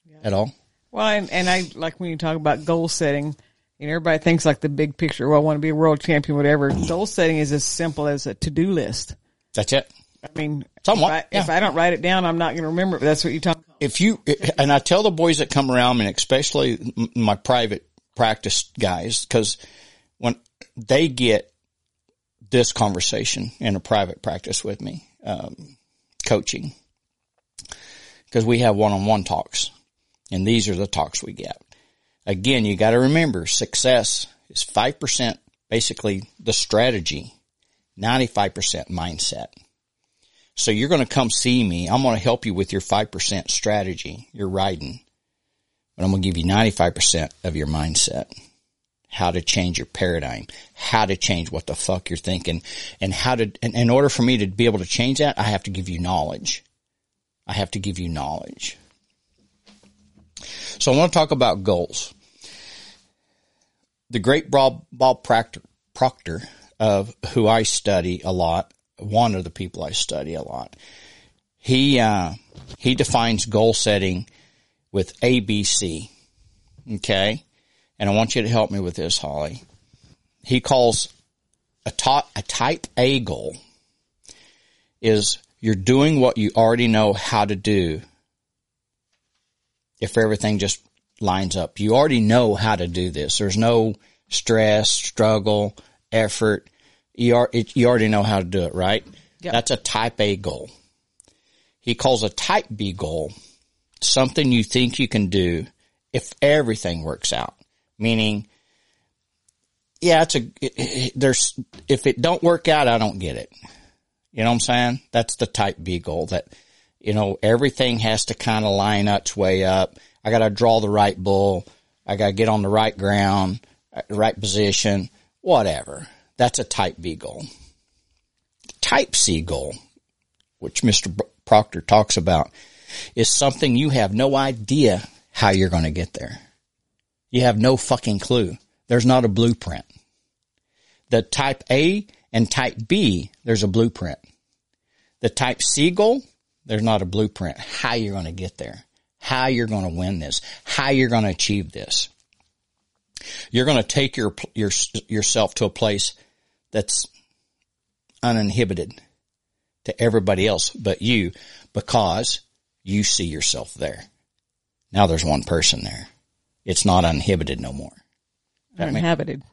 [0.09, 0.17] yeah.
[0.23, 0.53] at all?
[0.91, 3.35] Well, and, and I like when you talk about goal setting,
[3.79, 5.27] you know, everybody thinks like the big picture.
[5.27, 6.69] Well, I want to be a world champion, whatever.
[6.87, 9.15] goal setting is as simple as a to-do list.
[9.53, 9.91] That's it.
[10.23, 11.09] I mean, somewhat.
[11.09, 11.41] If I, yeah.
[11.41, 12.97] if I don't write it down, I'm not going to remember.
[12.97, 13.57] It, That's what you talk.
[13.57, 13.75] About.
[13.79, 14.21] If you
[14.57, 19.25] and I tell the boys that come around, me, and especially my private practice guys,
[19.25, 19.57] because
[20.17, 20.39] when
[20.77, 21.51] they get
[22.49, 25.77] this conversation in a private practice with me, um,
[26.25, 26.73] coaching,
[28.25, 29.71] because we have one-on-one talks,
[30.31, 31.61] and these are the talks we get.
[32.25, 37.33] Again, you got to remember, success is five percent, basically the strategy,
[37.95, 39.47] ninety-five percent mindset.
[40.55, 41.87] So you're going to come see me.
[41.87, 45.01] I'm going to help you with your 5% strategy, your riding,
[45.95, 48.31] But I'm going to give you 95% of your mindset.
[49.15, 52.61] How to change your paradigm, how to change what the fuck you're thinking,
[52.99, 55.43] and how to, and in order for me to be able to change that, I
[55.43, 56.65] have to give you knowledge.
[57.47, 58.77] I have to give you knowledge.
[60.79, 62.13] So I want to talk about goals.
[64.09, 64.83] The great Bob,
[65.23, 65.61] Proctor,
[65.93, 66.41] Proctor
[66.77, 70.75] of who I study a lot one of the people I study a lot.
[71.57, 72.33] he, uh,
[72.77, 74.27] he defines goal setting
[74.91, 76.09] with ABC.
[76.95, 77.44] Okay.
[77.97, 79.63] And I want you to help me with this, Holly.
[80.43, 81.13] He calls
[81.85, 83.55] a, top, a type A goal
[85.01, 88.01] is you're doing what you already know how to do
[90.01, 90.81] if everything just
[91.21, 91.79] lines up.
[91.79, 93.37] You already know how to do this.
[93.37, 93.95] There's no
[94.29, 95.75] stress, struggle,
[96.11, 96.69] effort.
[97.13, 99.05] You, are, it, you already know how to do it, right?
[99.41, 99.53] Yep.
[99.53, 100.69] That's a type A goal.
[101.79, 103.31] He calls a type B goal
[104.01, 105.65] something you think you can do
[106.11, 107.55] if everything works out.
[107.97, 108.47] Meaning,
[110.01, 113.51] yeah, it's a, there's, if it don't work out, I don't get it.
[114.31, 115.01] You know what I'm saying?
[115.11, 116.47] That's the type B goal that,
[116.99, 119.95] you know, everything has to kind of line up its way up.
[120.23, 121.65] I got to draw the right bull.
[122.05, 123.61] I got to get on the right ground,
[123.93, 125.09] uh, right position,
[125.41, 126.07] whatever.
[126.37, 127.43] That's a type B goal.
[128.81, 129.73] Type C goal,
[130.59, 131.17] which Mr.
[131.45, 132.51] Proctor talks about,
[133.15, 136.39] is something you have no idea how you're going to get there.
[137.35, 138.57] You have no fucking clue.
[138.87, 139.83] There's not a blueprint.
[141.09, 144.19] The type A and type B, there's a blueprint.
[145.19, 146.23] The type C goal,
[146.65, 147.57] there's not a blueprint.
[147.57, 148.85] How you're going to get there.
[149.19, 150.39] How you're going to win this.
[150.63, 152.07] How you're going to achieve this.
[153.51, 154.71] You're going to take your, your,
[155.09, 156.13] yourself to a place
[156.71, 157.05] that's
[158.23, 158.93] uninhibited
[159.83, 161.33] to everybody else but you
[161.73, 162.39] because
[162.81, 164.05] you see yourself there.
[164.93, 166.07] Now there's one person there.
[166.65, 167.91] It's not uninhibited no more.
[168.77, 169.43] That Uninhabited.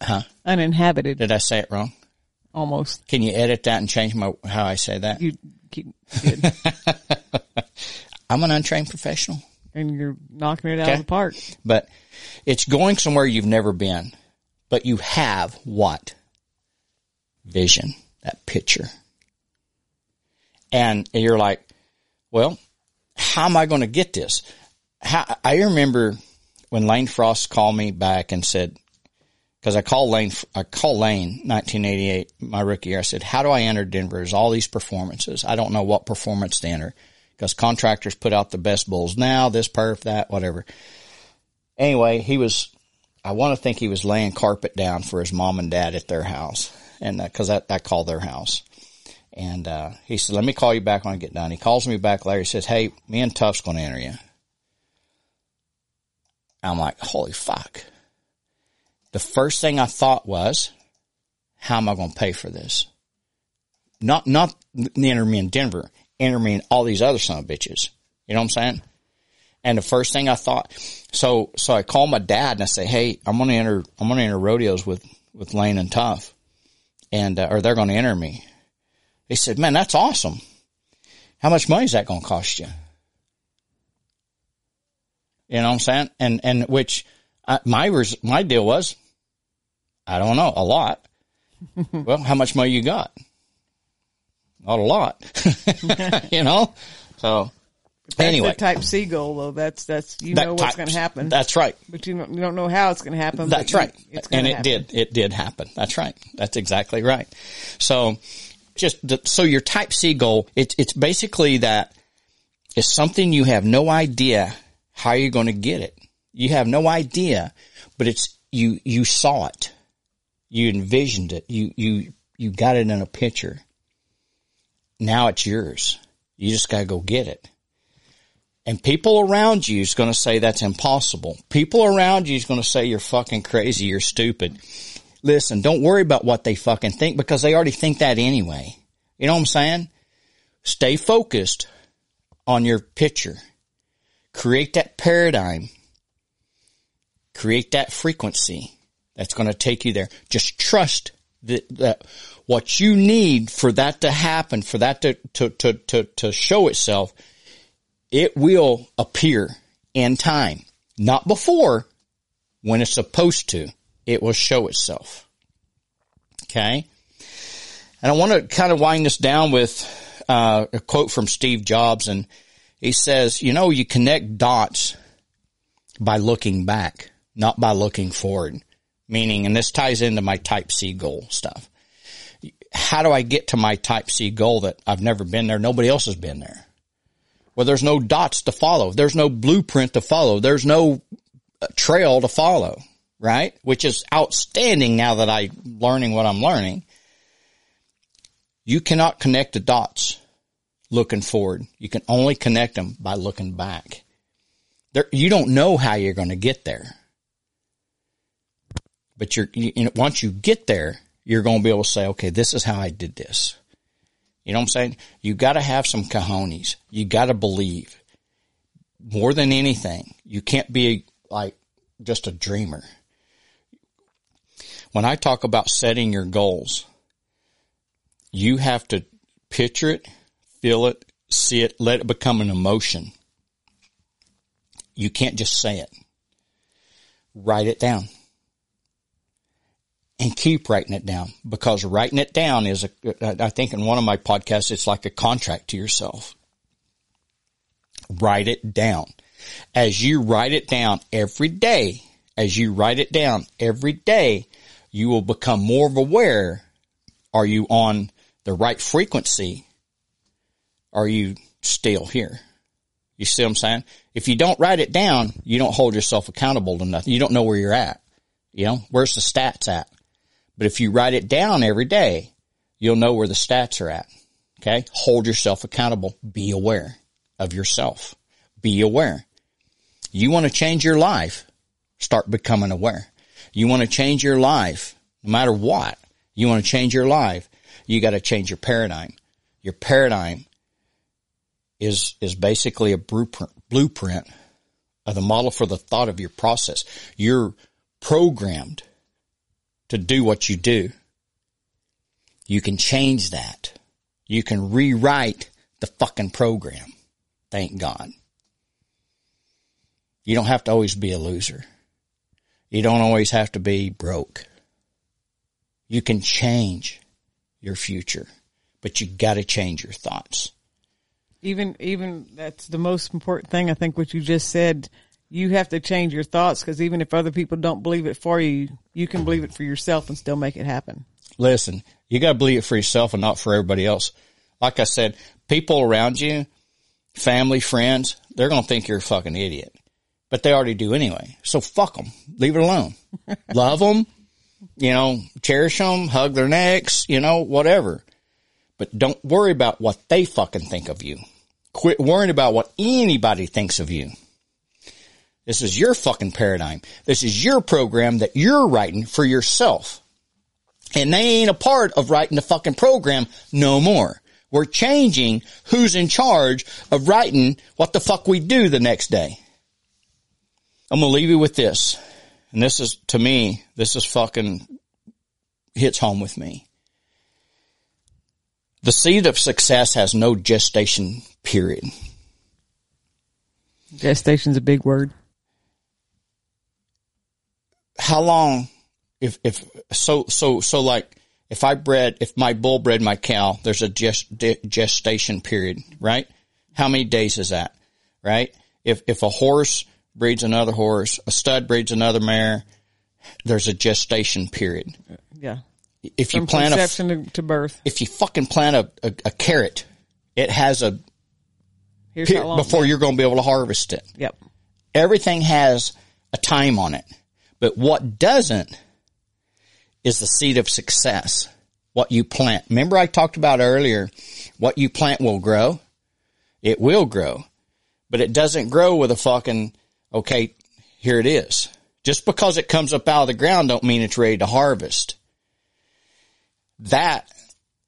[0.00, 0.22] Huh?
[0.44, 1.18] Uninhabited.
[1.18, 1.92] Did I say it wrong?
[2.54, 3.06] Almost.
[3.06, 5.20] Can you edit that and change my how I say that?
[5.20, 5.32] You
[5.70, 5.86] keep.
[8.30, 9.42] I'm an untrained professional,
[9.74, 10.92] and you're knocking it out Okay.
[10.94, 11.34] of the park.
[11.64, 11.88] but
[12.46, 14.12] it's going somewhere you've never been.
[14.68, 16.14] But you have what?
[17.44, 18.88] Vision, that picture.
[20.72, 21.60] And you're like,
[22.30, 22.56] well,
[23.16, 24.42] how am I going to get this?
[25.02, 26.16] How, I remember
[26.70, 28.76] when Lane Frost called me back and said,
[29.60, 33.00] because I called Lane, I called Lane 1988, my rookie year.
[33.00, 34.16] I said, how do I enter Denver?
[34.16, 35.44] There's all these performances.
[35.44, 36.94] I don't know what performance to enter
[37.36, 40.64] because contractors put out the best bulls now, this perf, that, whatever.
[41.76, 42.74] Anyway, he was,
[43.22, 46.08] I want to think he was laying carpet down for his mom and dad at
[46.08, 46.74] their house.
[47.00, 48.62] And, uh, cause that, I call their house.
[49.32, 51.50] And, uh, he said, let me call you back when I get done.
[51.50, 52.40] He calls me back later.
[52.40, 54.12] He says, Hey, me and Tuff's going to enter you.
[56.62, 57.84] I'm like, holy fuck.
[59.12, 60.70] The first thing I thought was,
[61.56, 62.86] how am I going to pay for this?
[64.00, 67.46] Not, not the enter me in Denver, enter me in all these other son of
[67.46, 67.90] bitches.
[68.26, 68.82] You know what I'm saying?
[69.62, 70.72] And the first thing I thought,
[71.12, 74.08] so, so I call my dad and I say, Hey, I'm going to enter, I'm
[74.08, 76.34] going to enter rodeos with, with Lane and Tuff
[77.12, 78.44] and, uh, or they're going to enter me.
[79.28, 80.40] He said, man, that's awesome.
[81.38, 82.66] How much money is that going to cost you?
[85.50, 86.10] You know what I'm saying?
[86.18, 87.04] And, and which
[87.46, 88.96] uh, my, res- my deal was,
[90.06, 91.04] I don't know, a lot.
[91.92, 93.12] well, how much money you got?
[94.64, 95.22] Not a lot,
[96.32, 96.72] you know?
[97.16, 97.50] So
[98.16, 99.50] That's anyway, type C goal though.
[99.52, 101.76] That's that's you that know what's going to happen, That's right.
[101.88, 103.48] but you don't, you don't know how it's going to happen.
[103.48, 103.94] That's you- right.
[104.10, 104.62] It's And it happen.
[104.62, 104.94] did.
[104.94, 105.68] It did happen.
[105.74, 106.14] That's right.
[106.34, 107.26] That's exactly right.
[107.78, 108.18] So
[108.76, 111.94] just, the, so your type C goal, it's, it's basically that
[112.76, 114.54] it's something you have no idea
[115.00, 115.98] how you're going to get it.
[116.32, 117.52] You have no idea,
[117.96, 119.72] but it's, you, you saw it.
[120.50, 121.46] You envisioned it.
[121.48, 123.58] You, you, you got it in a picture.
[124.98, 125.98] Now it's yours.
[126.36, 127.48] You just got to go get it.
[128.66, 131.38] And people around you is going to say that's impossible.
[131.48, 134.58] People around you is going to say you're fucking crazy, you're stupid.
[135.22, 138.76] Listen, don't worry about what they fucking think because they already think that anyway.
[139.18, 139.88] You know what I'm saying?
[140.62, 141.68] Stay focused
[142.46, 143.36] on your picture.
[144.32, 145.68] Create that paradigm.
[147.34, 148.72] Create that frequency
[149.16, 150.08] that's going to take you there.
[150.28, 151.12] Just trust
[151.44, 152.04] that, that
[152.46, 156.68] what you need for that to happen, for that to, to, to, to, to show
[156.68, 157.12] itself,
[158.10, 159.48] it will appear
[159.94, 160.60] in time.
[160.98, 161.86] Not before,
[162.62, 163.68] when it's supposed to.
[164.06, 165.28] It will show itself.
[166.44, 166.86] Okay?
[168.02, 171.64] And I want to kind of wind this down with uh, a quote from Steve
[171.64, 172.26] Jobs, and
[172.80, 174.96] he says, "You know, you connect dots
[175.98, 178.60] by looking back, not by looking forward."
[179.08, 181.68] Meaning, and this ties into my Type C goal stuff.
[182.72, 185.58] How do I get to my Type C goal that I've never been there?
[185.58, 186.64] Nobody else has been there.
[187.56, 188.92] Well, there's no dots to follow.
[188.92, 190.38] There's no blueprint to follow.
[190.38, 191.02] There's no
[191.60, 192.80] uh, trail to follow,
[193.18, 193.54] right?
[193.62, 196.84] Which is outstanding now that I'm learning what I'm learning.
[198.64, 200.19] You cannot connect the dots
[200.90, 201.66] looking forward.
[201.78, 204.02] You can only connect them by looking back.
[204.92, 206.96] There, you don't know how you're going to get there.
[209.16, 211.90] But you're, you, you know, once you get there, you're going to be able to
[211.90, 213.56] say, okay, this is how I did this.
[214.44, 214.96] You know what I'm saying?
[215.20, 216.76] You got to have some cojones.
[216.90, 218.00] You got to believe
[218.98, 220.14] more than anything.
[220.24, 221.54] You can't be like
[222.02, 222.82] just a dreamer.
[224.92, 226.84] When I talk about setting your goals,
[228.32, 229.04] you have to
[229.50, 230.08] picture it,
[230.60, 233.12] feel it, see it, let it become an emotion.
[234.94, 235.90] You can't just say it.
[237.34, 238.08] Write it down.
[240.18, 243.96] And keep writing it down because writing it down is a, I think in one
[243.96, 246.34] of my podcasts, it's like a contract to yourself.
[248.20, 249.06] Write it down.
[249.74, 252.02] As you write it down every day,
[252.36, 254.46] as you write it down every day,
[254.90, 256.62] you will become more aware.
[257.32, 258.10] Are you on
[258.44, 259.64] the right frequency?
[260.92, 262.40] Are you still here?
[263.16, 263.84] You see what I'm saying?
[264.14, 267.12] If you don't write it down, you don't hold yourself accountable to nothing.
[267.12, 268.00] You don't know where you're at.
[268.52, 269.88] You know, where's the stats at?
[270.56, 272.32] But if you write it down every day,
[272.78, 274.06] you'll know where the stats are at.
[274.60, 274.84] Okay.
[274.92, 276.16] Hold yourself accountable.
[276.28, 276.96] Be aware
[277.38, 278.14] of yourself.
[278.60, 279.24] Be aware.
[280.12, 281.46] You want to change your life.
[281.98, 283.06] Start becoming aware.
[283.52, 285.98] You want to change your life, no matter what.
[286.34, 287.48] You want to change your life.
[287.86, 289.14] You got to change your paradigm.
[289.62, 290.46] Your paradigm
[291.80, 294.28] is, is basically a blueprint, blueprint
[295.06, 296.84] of the model for the thought of your process.
[297.16, 297.54] You're
[298.00, 298.82] programmed
[299.88, 300.90] to do what you do.
[302.46, 303.72] You can change that.
[304.26, 305.50] You can rewrite
[305.80, 306.92] the fucking program.
[307.50, 308.10] Thank God.
[310.24, 311.64] You don't have to always be a loser.
[312.68, 314.44] You don't always have to be broke.
[315.88, 317.00] You can change
[317.60, 318.28] your future,
[318.80, 320.52] but you gotta change your thoughts.
[321.42, 323.70] Even, even that's the most important thing.
[323.70, 324.88] I think what you just said,
[325.28, 328.40] you have to change your thoughts because even if other people don't believe it for
[328.40, 331.04] you, you can believe it for yourself and still make it happen.
[331.38, 334.12] Listen, you gotta believe it for yourself and not for everybody else.
[334.60, 335.16] Like I said,
[335.48, 336.44] people around you,
[337.14, 339.74] family, friends, they're gonna think you're a fucking idiot
[340.30, 341.36] but they already do anyway.
[341.42, 342.06] So fuck them.
[342.38, 342.94] Leave it alone.
[343.54, 344.06] Love them,
[344.76, 348.02] you know, cherish them, hug their necks, you know, whatever.
[348.78, 351.18] But don't worry about what they fucking think of you.
[351.72, 354.10] Quit worrying about what anybody thinks of you.
[355.46, 356.80] This is your fucking paradigm.
[357.04, 360.00] This is your program that you're writing for yourself.
[360.94, 364.20] And they ain't a part of writing the fucking program no more.
[364.50, 369.38] We're changing who's in charge of writing what the fuck we do the next day.
[370.90, 371.96] I'm going to leave you with this.
[372.52, 374.66] And this is, to me, this is fucking
[375.74, 376.66] hits home with me.
[378.82, 381.84] The seed of success has no gestation period.
[383.94, 385.10] Gestation's a big word.
[387.98, 388.68] How long,
[389.20, 389.62] if, if,
[389.92, 391.14] so, so, so like,
[391.50, 394.26] if I bred, if my bull bred my cow, there's a gest,
[394.66, 396.26] gestation period, right?
[396.72, 397.74] How many days is that?
[398.22, 398.54] Right?
[398.84, 402.64] If, if a horse breeds another horse, a stud breeds another mare.
[403.44, 404.96] There's a gestation period.
[405.34, 405.58] Yeah.
[406.02, 407.80] If you From plant a, conception to, to birth.
[407.84, 409.84] if you fucking plant a, a, a carrot,
[410.34, 410.98] it has a
[412.14, 412.56] Here's pe- how long.
[412.56, 414.02] before you're going to be able to harvest it.
[414.16, 414.36] Yep.
[414.94, 415.92] Everything has
[416.32, 417.04] a time on it,
[417.60, 418.74] but what doesn't
[420.02, 421.48] is the seed of success.
[421.92, 422.64] What you plant.
[422.70, 424.08] Remember I talked about earlier,
[424.58, 425.80] what you plant will grow.
[426.62, 427.44] It will grow,
[428.08, 429.72] but it doesn't grow with a fucking,
[430.14, 430.54] okay,
[430.98, 431.68] here it is.
[432.04, 435.16] Just because it comes up out of the ground don't mean it's ready to harvest.
[436.84, 437.28] That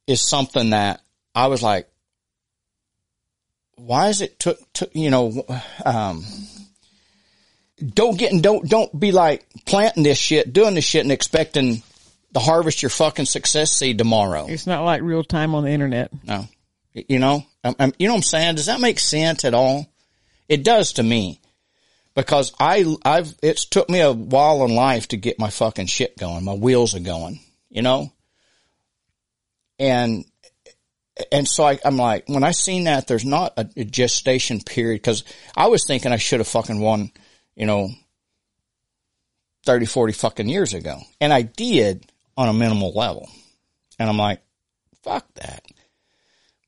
[0.06, 1.00] is something that
[1.34, 1.88] I was like,
[3.76, 5.44] why is it took, took you know,
[5.84, 6.24] um,
[7.84, 11.82] don't get and don't, don't be like planting this shit, doing this shit and expecting
[12.34, 14.46] to harvest your fucking success seed tomorrow.
[14.48, 16.10] It's not like real time on the internet.
[16.24, 16.46] No,
[16.94, 18.54] you know, I'm, I'm- you know what I'm saying?
[18.56, 19.86] Does that make sense at all?
[20.48, 21.40] It does to me
[22.14, 26.18] because I, I've, it's took me a while in life to get my fucking shit
[26.18, 26.44] going.
[26.44, 27.40] My wheels are going,
[27.70, 28.12] you know?
[29.82, 30.24] And,
[31.32, 35.02] and so I, I'm like, when I seen that, there's not a, a gestation period
[35.02, 35.24] because
[35.56, 37.10] I was thinking I should have fucking won,
[37.56, 37.88] you know,
[39.66, 41.00] 30, 40 fucking years ago.
[41.20, 42.06] And I did
[42.36, 43.28] on a minimal level.
[43.98, 44.40] And I'm like,
[45.02, 45.64] fuck that.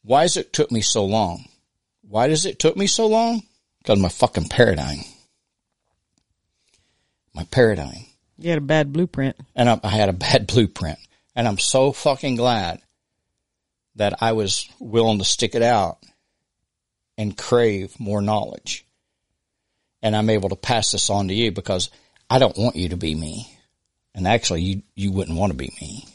[0.02, 1.44] Why does it took me so long?
[2.02, 3.44] Why does it took me so long?
[3.78, 4.98] Because my fucking paradigm.
[7.32, 8.06] My paradigm.
[8.38, 9.36] You had a bad blueprint.
[9.54, 10.98] And I, I had a bad blueprint.
[11.36, 12.80] And I'm so fucking glad
[13.96, 15.98] that I was willing to stick it out
[17.16, 18.84] and crave more knowledge.
[20.02, 21.90] And I'm able to pass this on to you because
[22.28, 23.50] I don't want you to be me.
[24.14, 26.06] And actually you, you wouldn't want to be me.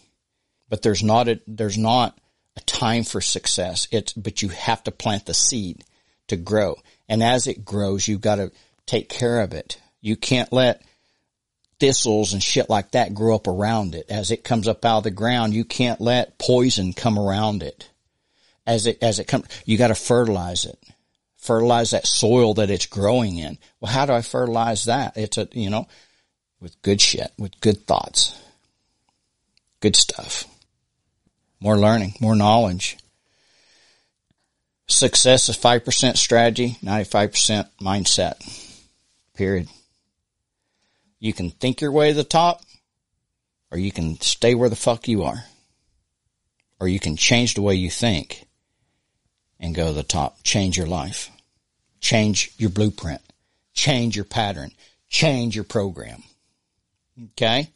[0.69, 2.17] But there's not a, there's not
[2.55, 3.87] a time for success.
[3.91, 5.83] It's, but you have to plant the seed
[6.27, 6.75] to grow.
[7.07, 8.51] And as it grows, you've got to
[8.85, 9.79] take care of it.
[10.01, 10.83] You can't let
[11.79, 14.05] thistles and shit like that grow up around it.
[14.09, 17.89] As it comes up out of the ground, you can't let poison come around it.
[18.67, 20.77] As it, as it comes, you got to fertilize it.
[21.37, 23.57] Fertilize that soil that it's growing in.
[23.79, 25.15] Well, how do I fertilize that?
[25.15, 25.87] It's a, you know,
[26.59, 28.37] with good shit, with good thoughts,
[29.79, 30.45] good stuff,
[31.61, 32.97] more learning, more knowledge.
[34.87, 38.75] Success is 5% strategy, 95% mindset.
[39.35, 39.69] Period.
[41.19, 42.61] You can think your way to the top
[43.71, 45.43] or you can stay where the fuck you are.
[46.79, 48.47] Or you can change the way you think
[49.59, 50.43] and go to the top.
[50.43, 51.29] Change your life.
[51.99, 53.21] Change your blueprint.
[53.73, 54.71] Change your pattern.
[55.09, 56.23] Change your program.
[57.33, 57.69] Okay.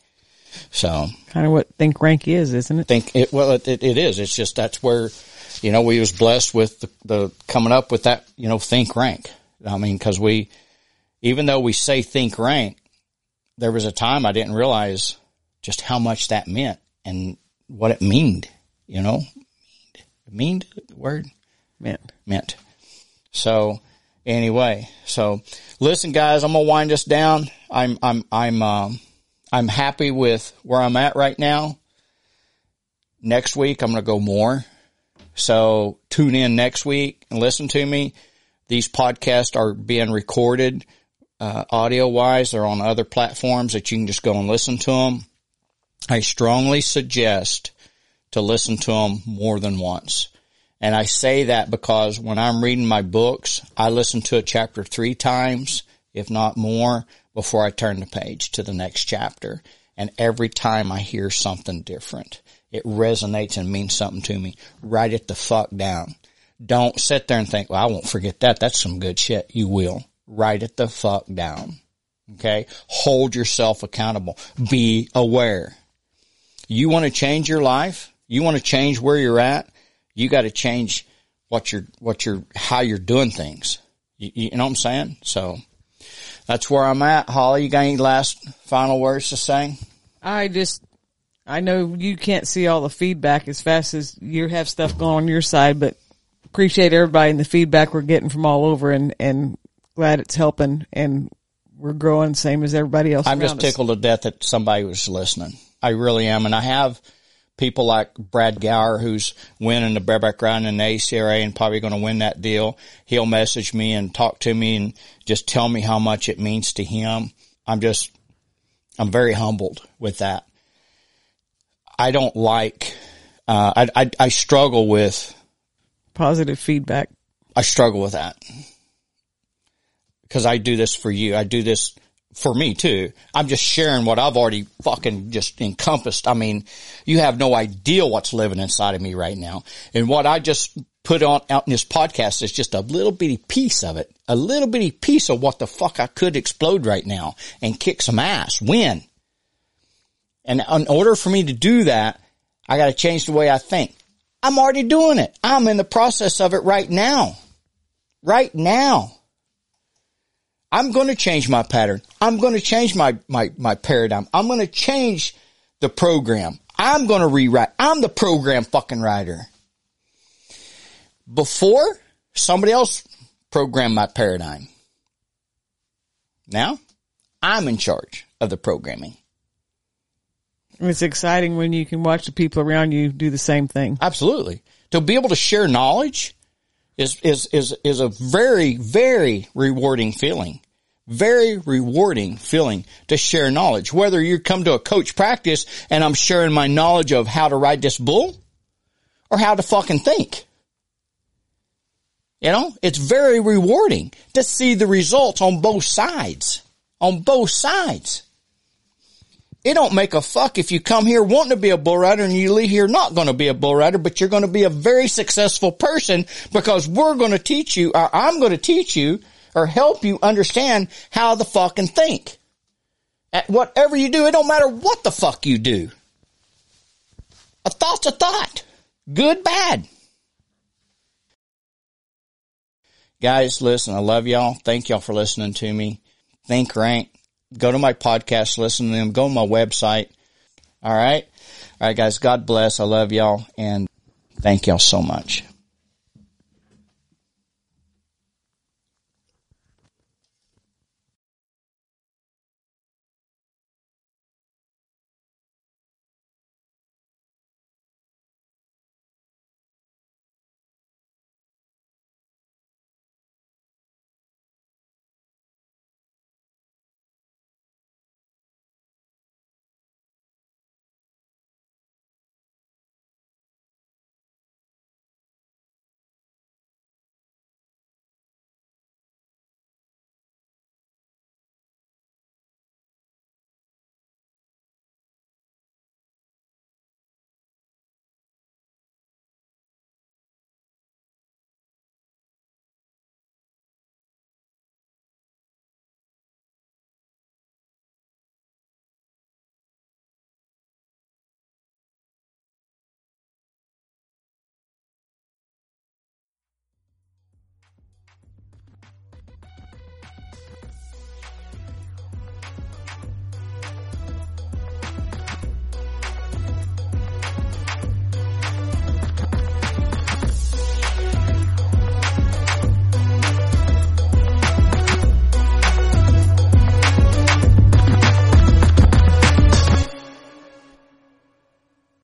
[0.71, 2.87] So kind of what think rank is, isn't it?
[2.87, 4.19] Think it, well, it, it is.
[4.19, 5.09] It's just, that's where,
[5.61, 8.95] you know, we was blessed with the, the coming up with that, you know, think
[8.95, 9.29] rank.
[9.65, 10.49] I mean, cause we,
[11.21, 12.77] even though we say think rank,
[13.57, 15.17] there was a time I didn't realize
[15.61, 17.37] just how much that meant and
[17.67, 18.49] what it meant,
[18.87, 19.21] you know,
[20.27, 21.27] the word
[21.79, 22.55] meant, meant.
[23.31, 23.79] So
[24.25, 25.41] anyway, so
[25.79, 27.49] listen guys, I'm going to wind this down.
[27.69, 28.99] I'm, I'm, I'm, um,
[29.51, 31.77] I'm happy with where I'm at right now.
[33.21, 34.65] Next week, I'm going to go more.
[35.35, 38.13] So tune in next week and listen to me.
[38.67, 40.85] These podcasts are being recorded
[41.43, 42.51] uh, audio wise.
[42.51, 45.25] They're on other platforms that you can just go and listen to them.
[46.09, 47.71] I strongly suggest
[48.31, 50.29] to listen to them more than once.
[50.79, 54.85] And I say that because when I'm reading my books, I listen to a chapter
[54.85, 55.83] three times,
[56.13, 59.61] if not more, before I turn the page to the next chapter.
[59.97, 62.41] And every time I hear something different,
[62.71, 64.55] it resonates and means something to me.
[64.81, 66.15] Write it the fuck down.
[66.65, 68.61] Don't sit there and think, well, I won't forget that.
[68.61, 69.51] That's some good shit.
[69.53, 71.75] You will write it the fuck down.
[72.33, 72.65] Okay.
[72.87, 74.37] Hold yourself accountable.
[74.69, 75.75] Be aware.
[76.67, 78.11] You want to change your life?
[78.27, 79.69] You want to change where you're at?
[80.15, 81.05] You got to change
[81.49, 83.79] what you're, what you're, how you're doing things.
[84.17, 85.17] You, you, know what I'm saying?
[85.23, 85.57] So
[86.47, 87.29] that's where I'm at.
[87.29, 89.77] Holly, you got any last final words to say?
[90.21, 90.83] I just,
[91.45, 95.23] I know you can't see all the feedback as fast as you have stuff going
[95.23, 95.97] on your side, but
[96.45, 99.57] appreciate everybody and the feedback we're getting from all over and, and
[99.95, 101.29] glad it's helping and
[101.77, 103.27] we're growing same as everybody else.
[103.27, 103.97] I'm just tickled us.
[103.97, 105.57] to death that somebody was listening.
[105.81, 106.45] I really am.
[106.45, 107.01] And I have
[107.57, 111.93] people like Brad Gower, who's winning the bareback round in the ACRA and probably going
[111.93, 112.77] to win that deal.
[113.05, 114.93] He'll message me and talk to me and
[115.25, 117.31] just tell me how much it means to him.
[117.67, 118.11] I'm just,
[118.97, 120.45] I'm very humbled with that.
[121.97, 122.95] I don't like,
[123.47, 125.35] uh, I, I, I struggle with
[126.13, 127.09] positive feedback.
[127.55, 128.37] I struggle with that
[130.33, 131.35] because I do this for you.
[131.35, 131.93] I do this
[132.33, 133.11] for me too.
[133.35, 136.27] I'm just sharing what I've already fucking just encompassed.
[136.27, 136.65] I mean,
[137.05, 139.61] you have no idea what's living inside of me right now.
[139.93, 143.37] And what I just put on out in this podcast is just a little bitty
[143.47, 147.05] piece of it, a little bitty piece of what the fuck I could explode right
[147.05, 149.03] now and kick some ass, win.
[150.45, 152.19] And in order for me to do that,
[152.67, 153.93] I got to change the way I think.
[154.41, 155.37] I'm already doing it.
[155.43, 157.37] I'm in the process of it right now.
[158.23, 159.11] Right now.
[160.73, 162.01] I'm going to change my pattern.
[162.19, 164.27] I'm going to change my, my, my paradigm.
[164.33, 165.35] I'm going to change
[165.81, 166.59] the program.
[166.79, 167.69] I'm going to rewrite.
[167.77, 169.41] I'm the program fucking writer.
[171.31, 171.85] Before,
[172.33, 173.07] somebody else
[173.51, 174.67] programmed my paradigm.
[176.47, 176.79] Now,
[177.43, 179.15] I'm in charge of the programming.
[180.79, 183.99] It's exciting when you can watch the people around you do the same thing.
[184.01, 184.63] Absolutely.
[184.89, 186.35] To be able to share knowledge
[186.97, 190.59] is, is, is, is a very, very rewarding feeling.
[191.07, 193.91] Very rewarding feeling to share knowledge.
[193.91, 197.55] Whether you come to a coach practice and I'm sharing my knowledge of how to
[197.55, 198.37] ride this bull
[199.29, 200.45] or how to fucking think.
[202.39, 206.61] You know, it's very rewarding to see the results on both sides.
[206.99, 208.23] On both sides.
[209.63, 212.23] It don't make a fuck if you come here wanting to be a bull rider
[212.23, 214.49] and you leave here not going to be a bull rider, but you're going to
[214.49, 218.57] be a very successful person because we're going to teach you, or I'm going to
[218.57, 219.21] teach you
[219.55, 222.37] or help you understand how to fucking think.
[223.31, 225.89] At whatever you do, it don't matter what the fuck you do.
[227.65, 228.63] A thought's a thought.
[229.11, 229.87] Good, bad.
[233.21, 234.55] Guys, listen, I love y'all.
[234.63, 236.01] Thank y'all for listening to me.
[236.45, 237.09] Think rank.
[237.57, 239.11] Go to my podcast, listen to them.
[239.11, 240.09] Go to my website.
[240.81, 241.25] All right.
[241.79, 242.17] All right, guys.
[242.17, 242.79] God bless.
[242.79, 243.87] I love y'all and
[244.41, 245.43] thank y'all so much.